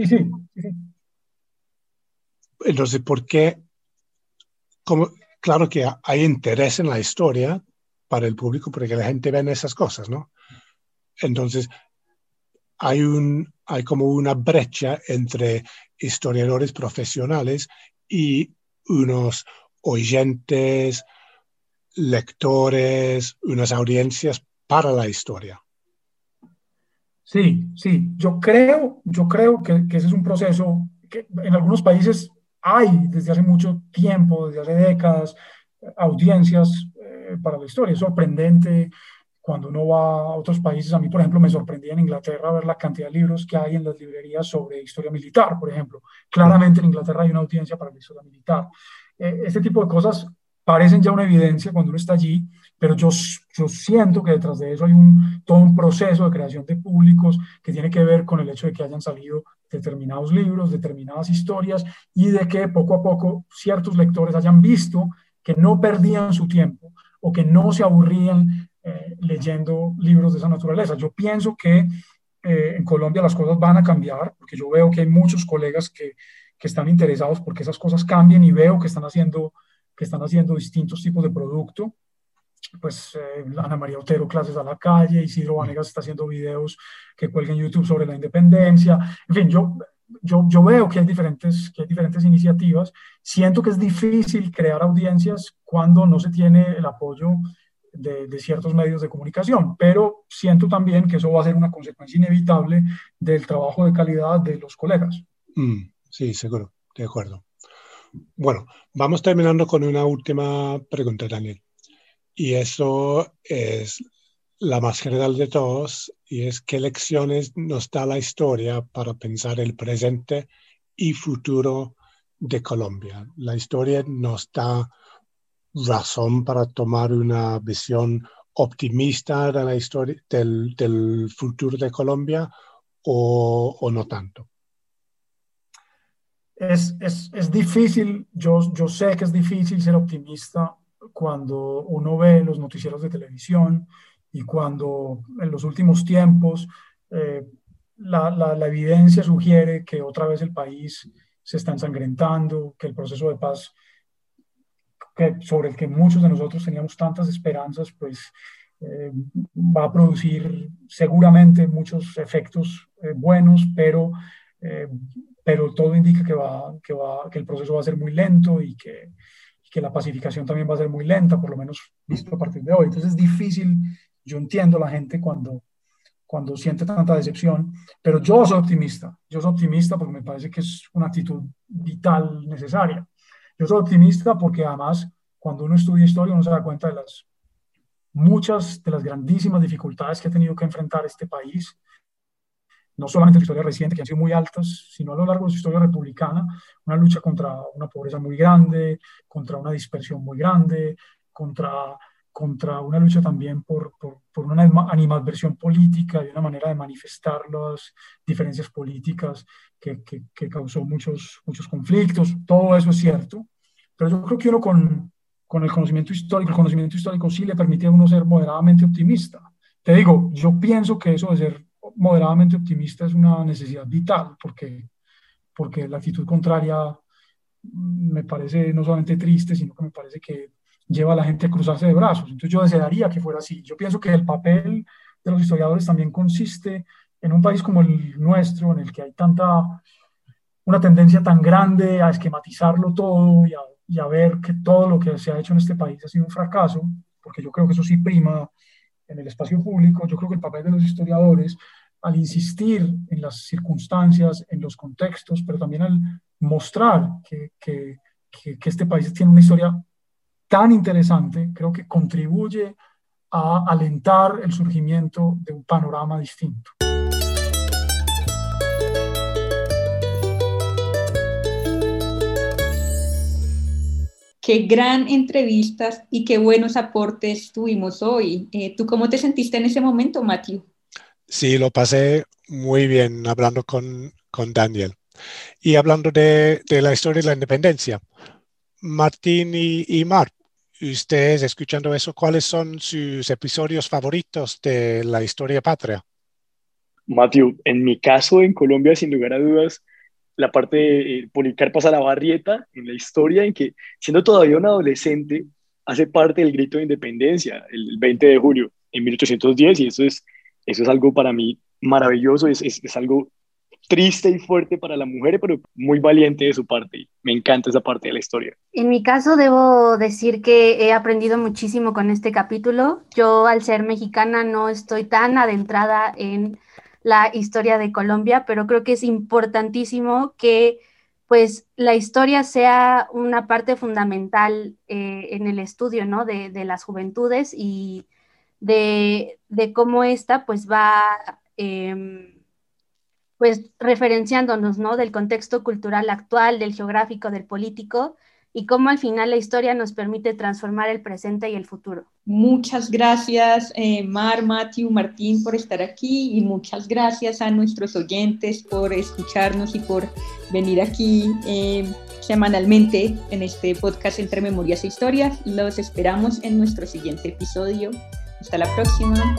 entonces, 2.61 3.01
¿por 3.01 3.25
qué? 3.25 3.59
Como, 4.85 5.11
claro 5.41 5.71
que 5.71 5.91
hay 6.03 6.23
interés 6.23 6.81
en 6.81 6.91
la 6.91 7.01
historia 7.01 7.65
para 8.09 8.27
el 8.27 8.37
público 8.37 8.71
porque 8.71 8.95
la 8.95 9.07
gente 9.07 9.31
ve 9.31 9.51
esas 9.51 9.75
cosas, 9.75 10.11
¿no? 10.11 10.33
Entonces, 11.17 11.71
hay, 12.77 13.01
un, 13.01 13.51
hay 13.65 13.85
como 13.85 14.05
una 14.05 14.35
brecha 14.35 15.01
entre 15.09 15.65
historiadores 15.97 16.73
profesionales 16.73 17.69
y 18.07 18.53
unos 18.85 19.47
oyentes, 19.81 21.03
lectores, 21.95 23.39
unas 23.41 23.73
audiencias 23.73 24.45
para 24.67 24.93
la 24.93 25.09
historia. 25.09 25.63
Sí, 27.31 27.71
sí, 27.77 28.13
yo 28.17 28.41
creo, 28.41 29.03
yo 29.05 29.29
creo 29.29 29.63
que, 29.63 29.87
que 29.87 29.99
ese 29.99 30.09
es 30.09 30.13
un 30.13 30.25
proceso 30.25 30.89
que 31.09 31.29
en 31.45 31.55
algunos 31.55 31.81
países 31.81 32.29
hay 32.61 32.89
desde 33.07 33.31
hace 33.31 33.43
mucho 33.43 33.83
tiempo, 33.93 34.49
desde 34.49 34.63
hace 34.63 34.75
décadas, 34.75 35.37
audiencias 35.97 36.89
eh, 37.01 37.37
para 37.41 37.57
la 37.57 37.67
historia. 37.67 37.93
Es 37.93 38.01
sorprendente 38.01 38.91
cuando 39.41 39.69
uno 39.69 39.87
va 39.87 40.01
a 40.01 40.35
otros 40.35 40.59
países. 40.59 40.93
A 40.93 40.99
mí, 40.99 41.09
por 41.09 41.21
ejemplo, 41.21 41.39
me 41.39 41.49
sorprendía 41.49 41.93
en 41.93 42.01
Inglaterra 42.01 42.51
ver 42.51 42.65
la 42.65 42.75
cantidad 42.75 43.07
de 43.07 43.21
libros 43.21 43.47
que 43.47 43.57
hay 43.57 43.77
en 43.77 43.85
las 43.85 43.97
librerías 44.01 44.49
sobre 44.49 44.83
historia 44.83 45.13
militar, 45.13 45.57
por 45.57 45.71
ejemplo. 45.71 46.03
Claramente 46.29 46.81
en 46.81 46.87
Inglaterra 46.87 47.23
hay 47.23 47.31
una 47.31 47.39
audiencia 47.39 47.77
para 47.77 47.93
la 47.93 47.99
historia 47.99 48.23
militar. 48.25 48.67
Eh, 49.17 49.43
este 49.47 49.61
tipo 49.61 49.81
de 49.81 49.89
cosas 49.89 50.27
parecen 50.65 51.01
ya 51.01 51.13
una 51.13 51.23
evidencia 51.23 51.71
cuando 51.71 51.91
uno 51.91 51.97
está 51.97 52.15
allí, 52.15 52.45
pero 52.81 52.97
yo, 52.97 53.11
yo 53.53 53.69
siento 53.69 54.23
que 54.23 54.31
detrás 54.31 54.59
de 54.59 54.73
eso 54.73 54.87
hay 54.87 54.93
un, 54.93 55.43
todo 55.45 55.59
un 55.59 55.77
proceso 55.77 56.25
de 56.25 56.31
creación 56.31 56.65
de 56.65 56.77
públicos 56.77 57.39
que 57.63 57.73
tiene 57.73 57.91
que 57.91 58.03
ver 58.03 58.25
con 58.25 58.41
el 58.41 58.49
hecho 58.49 58.67
de 58.67 58.73
que 58.73 58.83
hayan 58.83 59.03
salido 59.03 59.45
determinados 59.71 60.33
libros, 60.33 60.71
determinadas 60.71 61.29
historias 61.29 61.85
y 62.15 62.31
de 62.31 62.49
que 62.49 62.69
poco 62.69 62.95
a 62.95 63.03
poco 63.03 63.45
ciertos 63.55 63.99
lectores 63.99 64.35
hayan 64.35 64.63
visto 64.63 65.11
que 65.43 65.55
no 65.55 65.79
perdían 65.79 66.33
su 66.33 66.49
tiempo 66.49 66.95
o 67.21 67.31
que 67.33 67.45
no 67.45 67.71
se 67.71 67.83
aburrían 67.83 68.71
eh, 68.83 69.15
leyendo 69.21 69.95
libros 69.99 70.33
de 70.33 70.39
esa 70.39 70.49
naturaleza. 70.49 70.95
Yo 70.95 71.13
pienso 71.13 71.55
que 71.55 71.87
eh, 72.43 72.75
en 72.79 72.85
Colombia 72.85 73.21
las 73.21 73.35
cosas 73.35 73.59
van 73.59 73.77
a 73.77 73.83
cambiar, 73.83 74.35
porque 74.39 74.57
yo 74.57 74.71
veo 74.71 74.91
que 74.91 75.03
hay 75.03 75.07
muchos 75.07 75.45
colegas 75.45 75.91
que, 75.91 76.15
que 76.59 76.67
están 76.67 76.89
interesados 76.89 77.43
porque 77.43 77.63
esas 77.63 77.79
cosas 77.79 78.07
cambien 78.07 78.43
y 78.43 78.53
veo 78.53 78.79
que 78.79 78.87
están 78.87 79.05
haciendo, 79.05 79.53
que 79.95 80.05
están 80.05 80.23
haciendo 80.23 80.55
distintos 80.55 81.03
tipos 81.03 81.23
de 81.23 81.31
producto. 81.31 81.95
Pues 82.81 83.17
eh, 83.17 83.45
Ana 83.57 83.77
María 83.77 83.99
Otero, 83.99 84.29
clases 84.29 84.57
a 84.57 84.63
la 84.63 84.77
calle, 84.77 85.23
Isidro 85.23 85.57
Vanegas 85.57 85.89
está 85.89 86.01
haciendo 86.01 86.27
videos 86.27 86.79
que 87.17 87.29
cuelguen 87.29 87.57
en 87.57 87.63
YouTube 87.65 87.87
sobre 87.87 88.07
la 88.07 88.15
independencia. 88.15 88.99
En 89.29 89.35
fin, 89.35 89.49
yo 89.49 89.77
yo, 90.23 90.45
yo, 90.49 90.63
veo 90.63 90.89
que 90.89 90.99
hay, 90.99 91.05
diferentes, 91.05 91.71
que 91.71 91.83
hay 91.83 91.89
diferentes 91.89 92.25
iniciativas. 92.25 92.93
Siento 93.23 93.63
que 93.63 93.71
es 93.71 93.79
difícil 93.79 94.51
crear 94.51 94.83
audiencias 94.83 95.55
cuando 95.65 96.07
no 96.07 96.19
se 96.19 96.31
tiene 96.31 96.77
el 96.77 96.85
apoyo 96.85 97.37
de, 97.93 98.27
de, 98.27 98.39
ciertos 98.39 98.75
medios 98.75 99.03
de 99.03 99.09
comunicación, 99.09 99.77
pero 99.77 100.25
siento 100.29 100.69
también 100.69 101.09
que 101.09 101.17
eso 101.17 101.31
va 101.31 101.41
a 101.41 101.45
ser 101.45 101.55
una 101.55 101.71
consecuencia 101.71 102.19
inevitable 102.19 102.83
del 103.19 103.47
trabajo 103.47 103.85
de 103.85 103.93
calidad 103.93 104.41
de 104.41 104.59
los 104.59 104.77
colegas. 104.77 105.23
Mm, 105.55 105.91
sí, 106.09 106.35
seguro, 106.35 106.73
de 106.95 107.05
acuerdo. 107.05 107.45
Bueno, 108.37 108.67
vamos 108.95 109.23
terminando 109.23 109.67
con 109.67 109.85
una 109.85 110.05
última 110.05 110.79
pregunta, 110.91 111.27
Daniel. 111.29 111.63
Y 112.43 112.55
eso 112.55 113.35
es 113.45 114.03
la 114.61 114.81
más 114.81 115.01
general 115.01 115.37
de 115.37 115.47
todos, 115.47 116.11
y 116.25 116.47
es 116.47 116.63
qué 116.63 116.81
lecciones 116.81 117.53
nos 117.55 117.91
da 117.91 118.07
la 118.07 118.17
historia 118.17 118.81
para 118.81 119.13
pensar 119.13 119.61
el 119.61 119.77
presente 119.77 120.49
y 120.97 121.13
futuro 121.13 121.97
de 122.39 122.63
Colombia. 122.63 123.27
La 123.37 123.55
historia 123.55 124.03
nos 124.07 124.51
da 124.55 124.89
razón 125.75 126.43
para 126.43 126.65
tomar 126.65 127.13
una 127.13 127.59
visión 127.59 128.27
optimista 128.55 129.53
de 129.53 129.63
la 129.63 129.77
historia 129.77 130.17
del, 130.31 131.29
futuro 131.37 131.77
de 131.77 131.91
Colombia 131.91 132.51
o, 133.03 133.77
o 133.79 133.91
no 133.91 134.07
tanto. 134.07 134.49
Es, 136.57 136.97
es, 137.01 137.31
es, 137.35 137.51
difícil, 137.51 138.27
yo, 138.33 138.73
yo 138.73 138.89
sé 138.89 139.15
que 139.15 139.25
es 139.25 139.33
difícil 139.33 139.83
ser 139.83 139.95
optimista 139.95 140.80
cuando 141.21 141.83
uno 141.83 142.17
ve 142.17 142.43
los 142.43 142.59
noticieros 142.59 143.03
de 143.03 143.11
televisión, 143.11 143.87
y 144.33 144.41
cuando 144.41 145.21
en 145.39 145.51
los 145.51 145.65
últimos 145.65 146.03
tiempos 146.03 146.67
eh, 147.11 147.45
la, 147.99 148.31
la, 148.31 148.67
evidencia 148.67 149.23
sugiere 149.23 149.85
que 149.85 150.01
otra 150.01 150.27
vez 150.27 150.41
el 150.41 150.55
país 150.55 151.11
se 151.43 151.59
está 151.59 151.73
ensangrentando, 151.73 152.75
que 152.79 152.87
el 152.87 152.95
proceso 152.95 153.29
de 153.29 153.37
paz 153.37 153.75
que, 155.15 155.37
sobre 155.41 155.69
el 155.69 155.77
que 155.77 155.89
muchos 155.89 156.23
de 156.23 156.31
nosotros 156.31 156.65
teníamos 156.65 156.97
tantas 156.97 157.29
esperanzas, 157.29 157.93
pues 157.93 158.33
eh, 158.81 159.13
va 159.55 159.85
a 159.85 159.93
producir 159.93 160.71
seguramente 160.89 161.67
muchos 161.67 162.17
efectos 162.17 162.89
eh, 163.03 163.13
buenos, 163.15 163.67
pero, 163.77 164.11
pero 165.45 165.75
todo 165.75 165.95
indica 165.95 166.25
que, 166.25 166.33
va, 166.33 166.75
que, 166.83 166.95
va, 166.95 167.29
que 167.31 167.39
el 167.39 167.45
proceso 167.45 167.75
va 167.75 167.81
a 167.81 167.91
ser 167.91 167.99
muy 167.99 168.13
lento 168.13 168.63
y 168.63 168.75
que, 168.75 169.11
que 169.71 169.81
la 169.81 169.93
pacificación 169.93 170.45
también 170.45 170.69
va 170.69 170.75
a 170.75 170.79
ser 170.79 170.89
muy 170.89 171.07
lenta, 171.07 171.41
por 171.41 171.51
lo 171.51 171.57
menos 171.57 171.93
visto 172.07 172.35
a 172.35 172.39
partir 172.39 172.63
de 172.63 172.73
hoy. 172.73 172.87
Entonces 172.87 173.11
es 173.11 173.17
difícil 173.17 173.79
yo 174.25 174.37
entiendo 174.37 174.77
a 174.77 174.81
la 174.81 174.89
gente 174.89 175.21
cuando, 175.21 175.63
cuando 176.27 176.57
siente 176.57 176.85
tanta 176.85 177.15
decepción, 177.17 177.73
pero 178.03 178.21
yo 178.21 178.45
soy 178.45 178.59
optimista. 178.59 179.17
Yo 179.29 179.41
soy 179.41 179.51
optimista 179.51 179.97
porque 179.97 180.13
me 180.13 180.23
parece 180.23 180.51
que 180.51 180.61
es 180.61 180.85
una 180.93 181.07
actitud 181.07 181.43
vital 181.67 182.47
necesaria. 182.49 183.07
Yo 183.59 183.67
soy 183.67 183.79
optimista 183.79 184.37
porque 184.37 184.65
además 184.65 185.09
cuando 185.39 185.65
uno 185.65 185.75
estudia 185.75 186.05
historia 186.05 186.35
uno 186.35 186.43
se 186.43 186.51
da 186.51 186.63
cuenta 186.63 186.89
de 186.89 186.95
las 186.95 187.27
muchas 188.13 188.83
de 188.83 188.91
las 188.91 189.03
grandísimas 189.05 189.63
dificultades 189.63 190.21
que 190.21 190.29
ha 190.29 190.33
tenido 190.33 190.55
que 190.55 190.65
enfrentar 190.65 191.07
este 191.07 191.27
país, 191.27 191.79
no 193.01 193.09
solamente 193.09 193.39
en 193.39 193.41
la 193.41 193.45
historia 193.45 193.63
reciente, 193.63 193.97
que 193.97 194.03
han 194.03 194.07
sido 194.07 194.19
muy 194.19 194.33
altas, 194.33 194.87
sino 194.91 195.15
a 195.15 195.17
lo 195.17 195.27
largo 195.27 195.47
de 195.47 195.53
su 195.53 195.57
historia 195.57 195.81
republicana, 195.81 196.47
una 196.85 196.97
lucha 196.97 197.21
contra 197.21 197.57
una 197.75 197.89
pobreza 197.89 198.19
muy 198.19 198.37
grande, 198.37 199.01
contra 199.27 199.57
una 199.57 199.73
dispersión 199.73 200.23
muy 200.23 200.39
grande, 200.39 200.97
contra 201.33 201.99
contra 202.33 202.81
una 202.81 202.99
lucha 202.99 203.21
también 203.21 203.63
por, 203.65 203.93
por, 203.99 204.21
por, 204.33 204.47
una 204.47 204.63
animadversión 204.63 205.57
política 205.57 206.25
y 206.25 206.31
una 206.31 206.41
manera 206.41 206.69
de 206.69 206.77
manifestar 206.77 207.41
las 207.51 207.93
diferencias 208.25 208.71
políticas 208.71 209.45
que, 209.81 210.03
que, 210.05 210.23
que, 210.33 210.49
causó 210.49 210.85
muchos, 210.85 211.41
muchos 211.45 211.67
conflictos. 211.67 212.33
Todo 212.47 212.77
eso 212.77 212.91
es 212.91 212.99
cierto, 212.99 213.47
pero 213.97 214.11
yo 214.11 214.23
creo 214.23 214.39
que 214.39 214.49
uno 214.49 214.61
con, 214.61 215.13
con 215.47 215.65
el 215.65 215.73
conocimiento 215.73 216.13
histórico, 216.13 216.51
el 216.51 216.57
conocimiento 216.57 216.97
histórico 216.97 217.29
sí 217.29 217.45
le 217.45 217.57
permite 217.57 217.87
a 217.87 217.91
uno 217.91 218.07
ser 218.07 218.25
moderadamente 218.25 218.85
optimista. 218.85 219.43
Te 219.83 219.95
digo, 219.95 220.31
yo 220.33 220.59
pienso 220.61 220.99
que 220.99 221.15
eso 221.15 221.31
de 221.33 221.37
ser 221.37 221.67
moderadamente 221.97 222.57
optimista 222.57 223.07
es 223.07 223.15
una 223.15 223.45
necesidad 223.45 223.87
vital, 223.87 224.37
porque, 224.41 224.89
porque 225.55 225.89
la 225.89 225.99
actitud 225.99 226.25
contraria 226.25 226.99
me 227.63 228.25
parece 228.25 228.73
no 228.73 228.83
solamente 228.83 229.17
triste, 229.17 229.55
sino 229.55 229.75
que 229.75 229.85
me 229.85 229.91
parece 229.91 230.21
que 230.21 230.53
lleva 230.89 231.13
a 231.13 231.17
la 231.17 231.25
gente 231.25 231.47
a 231.47 231.51
cruzarse 231.51 231.87
de 231.87 231.95
brazos. 231.95 232.25
Entonces 232.25 232.51
yo 232.51 232.63
desearía 232.63 233.09
que 233.09 233.21
fuera 233.21 233.39
así. 233.39 233.63
Yo 233.63 233.77
pienso 233.77 234.01
que 234.01 234.13
el 234.13 234.25
papel 234.25 234.85
de 235.23 235.31
los 235.31 235.43
historiadores 235.43 235.87
también 235.87 236.11
consiste 236.11 236.85
en 237.21 237.33
un 237.33 237.43
país 237.43 237.63
como 237.63 237.81
el 237.83 238.19
nuestro, 238.19 238.73
en 238.73 238.81
el 238.81 238.93
que 238.93 239.03
hay 239.03 239.13
tanta, 239.13 239.83
una 240.65 240.81
tendencia 240.81 241.23
tan 241.23 241.41
grande 241.41 242.01
a 242.01 242.11
esquematizarlo 242.11 242.95
todo 242.95 243.47
y 243.47 243.55
a, 243.55 243.61
y 243.87 243.99
a 243.99 244.07
ver 244.07 244.41
que 244.41 244.55
todo 244.55 244.89
lo 244.89 244.99
que 244.99 245.19
se 245.19 245.31
ha 245.31 245.39
hecho 245.39 245.53
en 245.53 245.59
este 245.59 245.77
país 245.77 246.05
ha 246.05 246.09
sido 246.09 246.25
un 246.25 246.31
fracaso, 246.31 246.83
porque 247.23 247.43
yo 247.43 247.51
creo 247.51 247.67
que 247.67 247.75
eso 247.75 247.83
sí 247.83 247.99
prima 247.99 248.49
en 249.07 249.19
el 249.19 249.27
espacio 249.27 249.63
público. 249.63 250.07
Yo 250.07 250.17
creo 250.17 250.29
que 250.29 250.37
el 250.37 250.41
papel 250.41 250.65
de 250.65 250.71
los 250.71 250.83
historiadores, 250.83 251.57
al 252.03 252.17
insistir 252.17 252.83
en 253.09 253.21
las 253.21 253.45
circunstancias, 253.45 254.45
en 254.49 254.61
los 254.61 254.77
contextos, 254.77 255.43
pero 255.47 255.59
también 255.59 255.83
al 255.83 256.01
mostrar 256.41 257.09
que, 257.29 257.53
que, 257.61 257.99
que, 258.31 258.59
que 258.59 258.69
este 258.69 258.87
país 258.87 259.13
tiene 259.13 259.33
una 259.33 259.41
historia 259.41 259.83
tan 260.49 260.73
interesante, 260.73 261.51
creo 261.55 261.73
que 261.73 261.87
contribuye 261.87 262.75
a 263.31 263.65
alentar 263.69 264.41
el 264.43 264.53
surgimiento 264.53 265.37
de 265.41 265.53
un 265.53 265.65
panorama 265.65 266.19
distinto. 266.19 266.73
Qué 274.41 274.63
gran 274.67 275.07
entrevistas 275.07 276.03
y 276.11 276.25
qué 276.25 276.39
buenos 276.39 276.77
aportes 276.77 277.53
tuvimos 277.53 278.03
hoy. 278.03 278.49
Eh, 278.51 278.75
¿Tú 278.75 278.87
cómo 278.87 279.09
te 279.09 279.19
sentiste 279.19 279.59
en 279.59 279.67
ese 279.67 279.81
momento, 279.81 280.25
Matthew? 280.25 280.65
Sí, 281.31 281.59
lo 281.59 281.71
pasé 281.71 282.25
muy 282.49 282.89
bien 282.89 283.25
hablando 283.29 283.63
con, 283.63 284.13
con 284.33 284.53
Daniel. 284.53 284.95
Y 285.63 285.77
hablando 285.77 286.11
de, 286.11 286.61
de, 286.69 286.83
la 286.83 286.93
historia 286.93 287.23
de 287.23 287.29
la 287.29 287.35
independencia, 287.35 288.01
Martín 288.81 289.53
y, 289.55 289.85
y 289.87 290.05
Mar, 290.05 290.29
ustedes 290.81 291.45
escuchando 291.45 291.95
eso, 291.95 292.13
¿cuáles 292.15 292.45
son 292.45 292.81
sus 292.81 293.31
episodios 293.31 293.89
favoritos 293.89 294.59
de 294.61 295.05
la 295.05 295.23
historia 295.23 295.61
patria? 295.61 296.05
Matthew, 297.07 297.61
en 297.65 297.85
mi 297.85 298.01
caso 298.01 298.43
en 298.43 298.53
Colombia, 298.53 298.97
sin 298.97 299.13
lugar 299.13 299.33
a 299.33 299.39
dudas, 299.39 299.85
la 300.35 300.51
parte 300.51 300.77
de 300.79 301.19
eh, 301.19 301.29
Policarpo 301.33 301.79
a 301.87 301.93
la 301.93 302.01
barrieta 302.01 302.67
en 302.73 302.89
la 302.89 302.95
historia 302.95 303.45
en 303.45 303.55
que, 303.55 303.75
siendo 304.01 304.25
todavía 304.25 304.57
un 304.57 304.67
adolescente, 304.67 305.45
hace 305.85 306.09
parte 306.09 306.41
del 306.43 306.53
grito 306.53 306.79
de 306.79 306.85
independencia 306.85 307.65
el 307.71 307.99
20 307.99 308.27
de 308.27 308.39
julio 308.39 308.73
en 308.91 309.05
1810 309.05 309.79
y 309.79 309.87
eso 309.87 310.03
es, 310.03 310.25
eso 310.67 310.83
es 310.83 310.89
algo 310.89 311.13
para 311.13 311.33
mí 311.33 311.59
maravilloso, 311.81 312.47
es, 312.49 312.63
es, 312.63 312.81
es 312.83 312.97
algo 312.97 313.29
triste 313.89 314.31
y 314.31 314.39
fuerte 314.39 314.79
para 314.79 314.97
la 314.97 315.05
mujer, 315.05 315.41
pero 315.41 315.61
muy 315.75 315.99
valiente 315.99 316.45
de 316.45 316.53
su 316.53 316.65
parte. 316.65 317.09
Me 317.23 317.33
encanta 317.33 317.71
esa 317.71 317.81
parte 317.81 318.09
de 318.09 318.15
la 318.15 318.21
historia. 318.21 318.57
En 318.73 318.89
mi 318.89 319.03
caso, 319.03 319.37
debo 319.37 319.99
decir 319.99 320.43
que 320.43 320.87
he 320.87 320.93
aprendido 320.93 321.37
muchísimo 321.39 321.93
con 321.93 322.09
este 322.09 322.31
capítulo. 322.31 323.03
Yo, 323.17 323.49
al 323.49 323.63
ser 323.63 323.83
mexicana, 323.83 324.45
no 324.45 324.69
estoy 324.69 325.05
tan 325.05 325.39
adentrada 325.39 326.15
en 326.17 326.59
la 327.03 327.31
historia 327.35 327.79
de 327.79 327.91
Colombia, 327.91 328.45
pero 328.47 328.67
creo 328.69 328.85
que 328.85 328.93
es 328.93 329.03
importantísimo 329.03 330.35
que 330.37 330.79
pues 331.27 331.67
la 331.77 331.95
historia 331.95 332.43
sea 332.43 333.09
una 333.13 333.47
parte 333.47 333.77
fundamental 333.77 334.77
eh, 334.89 335.29
en 335.31 335.47
el 335.47 335.59
estudio 335.61 336.05
¿no? 336.05 336.25
de, 336.25 336.51
de, 336.51 336.65
las 336.65 336.83
juventudes 336.83 337.55
y 337.57 338.07
de, 338.61 339.39
cómo 339.75 340.05
esta 340.05 340.47
pues 340.47 340.71
va 340.71 341.03
eh, 341.57 342.37
pues 343.41 343.71
referenciándonos 343.79 344.79
¿no? 344.79 344.99
del 344.99 345.13
contexto 345.13 345.65
cultural 345.65 346.11
actual, 346.11 346.59
del 346.59 346.75
geográfico, 346.75 347.31
del 347.31 347.45
político 347.45 348.17
y 348.53 348.67
cómo 348.67 348.91
al 348.91 348.99
final 348.99 349.31
la 349.31 349.37
historia 349.37 349.75
nos 349.75 349.93
permite 349.93 350.35
transformar 350.35 350.91
el 350.91 351.01
presente 351.01 351.49
y 351.49 351.55
el 351.55 351.67
futuro. 351.67 352.05
Muchas 352.25 352.91
gracias, 352.91 353.73
eh, 353.77 354.03
Mar, 354.03 354.43
Matthew, 354.43 354.91
Martín, 354.91 355.43
por 355.43 355.55
estar 355.55 355.81
aquí 355.81 356.37
y 356.37 356.43
muchas 356.43 356.87
gracias 356.87 357.41
a 357.41 357.51
nuestros 357.51 357.97
oyentes 357.97 358.63
por 358.63 358.93
escucharnos 358.93 359.75
y 359.75 359.79
por 359.79 360.07
venir 360.53 360.83
aquí 360.83 361.31
eh, 361.47 361.91
semanalmente 362.21 363.17
en 363.31 363.43
este 363.43 363.75
podcast 363.75 364.19
entre 364.19 364.41
memorias 364.41 364.85
e 364.85 364.89
historias. 364.89 365.41
Los 365.47 365.79
esperamos 365.79 366.43
en 366.43 366.59
nuestro 366.59 366.87
siguiente 366.87 367.29
episodio. 367.29 367.91
Hasta 368.41 368.59
la 368.59 368.75
próxima. 368.75 369.37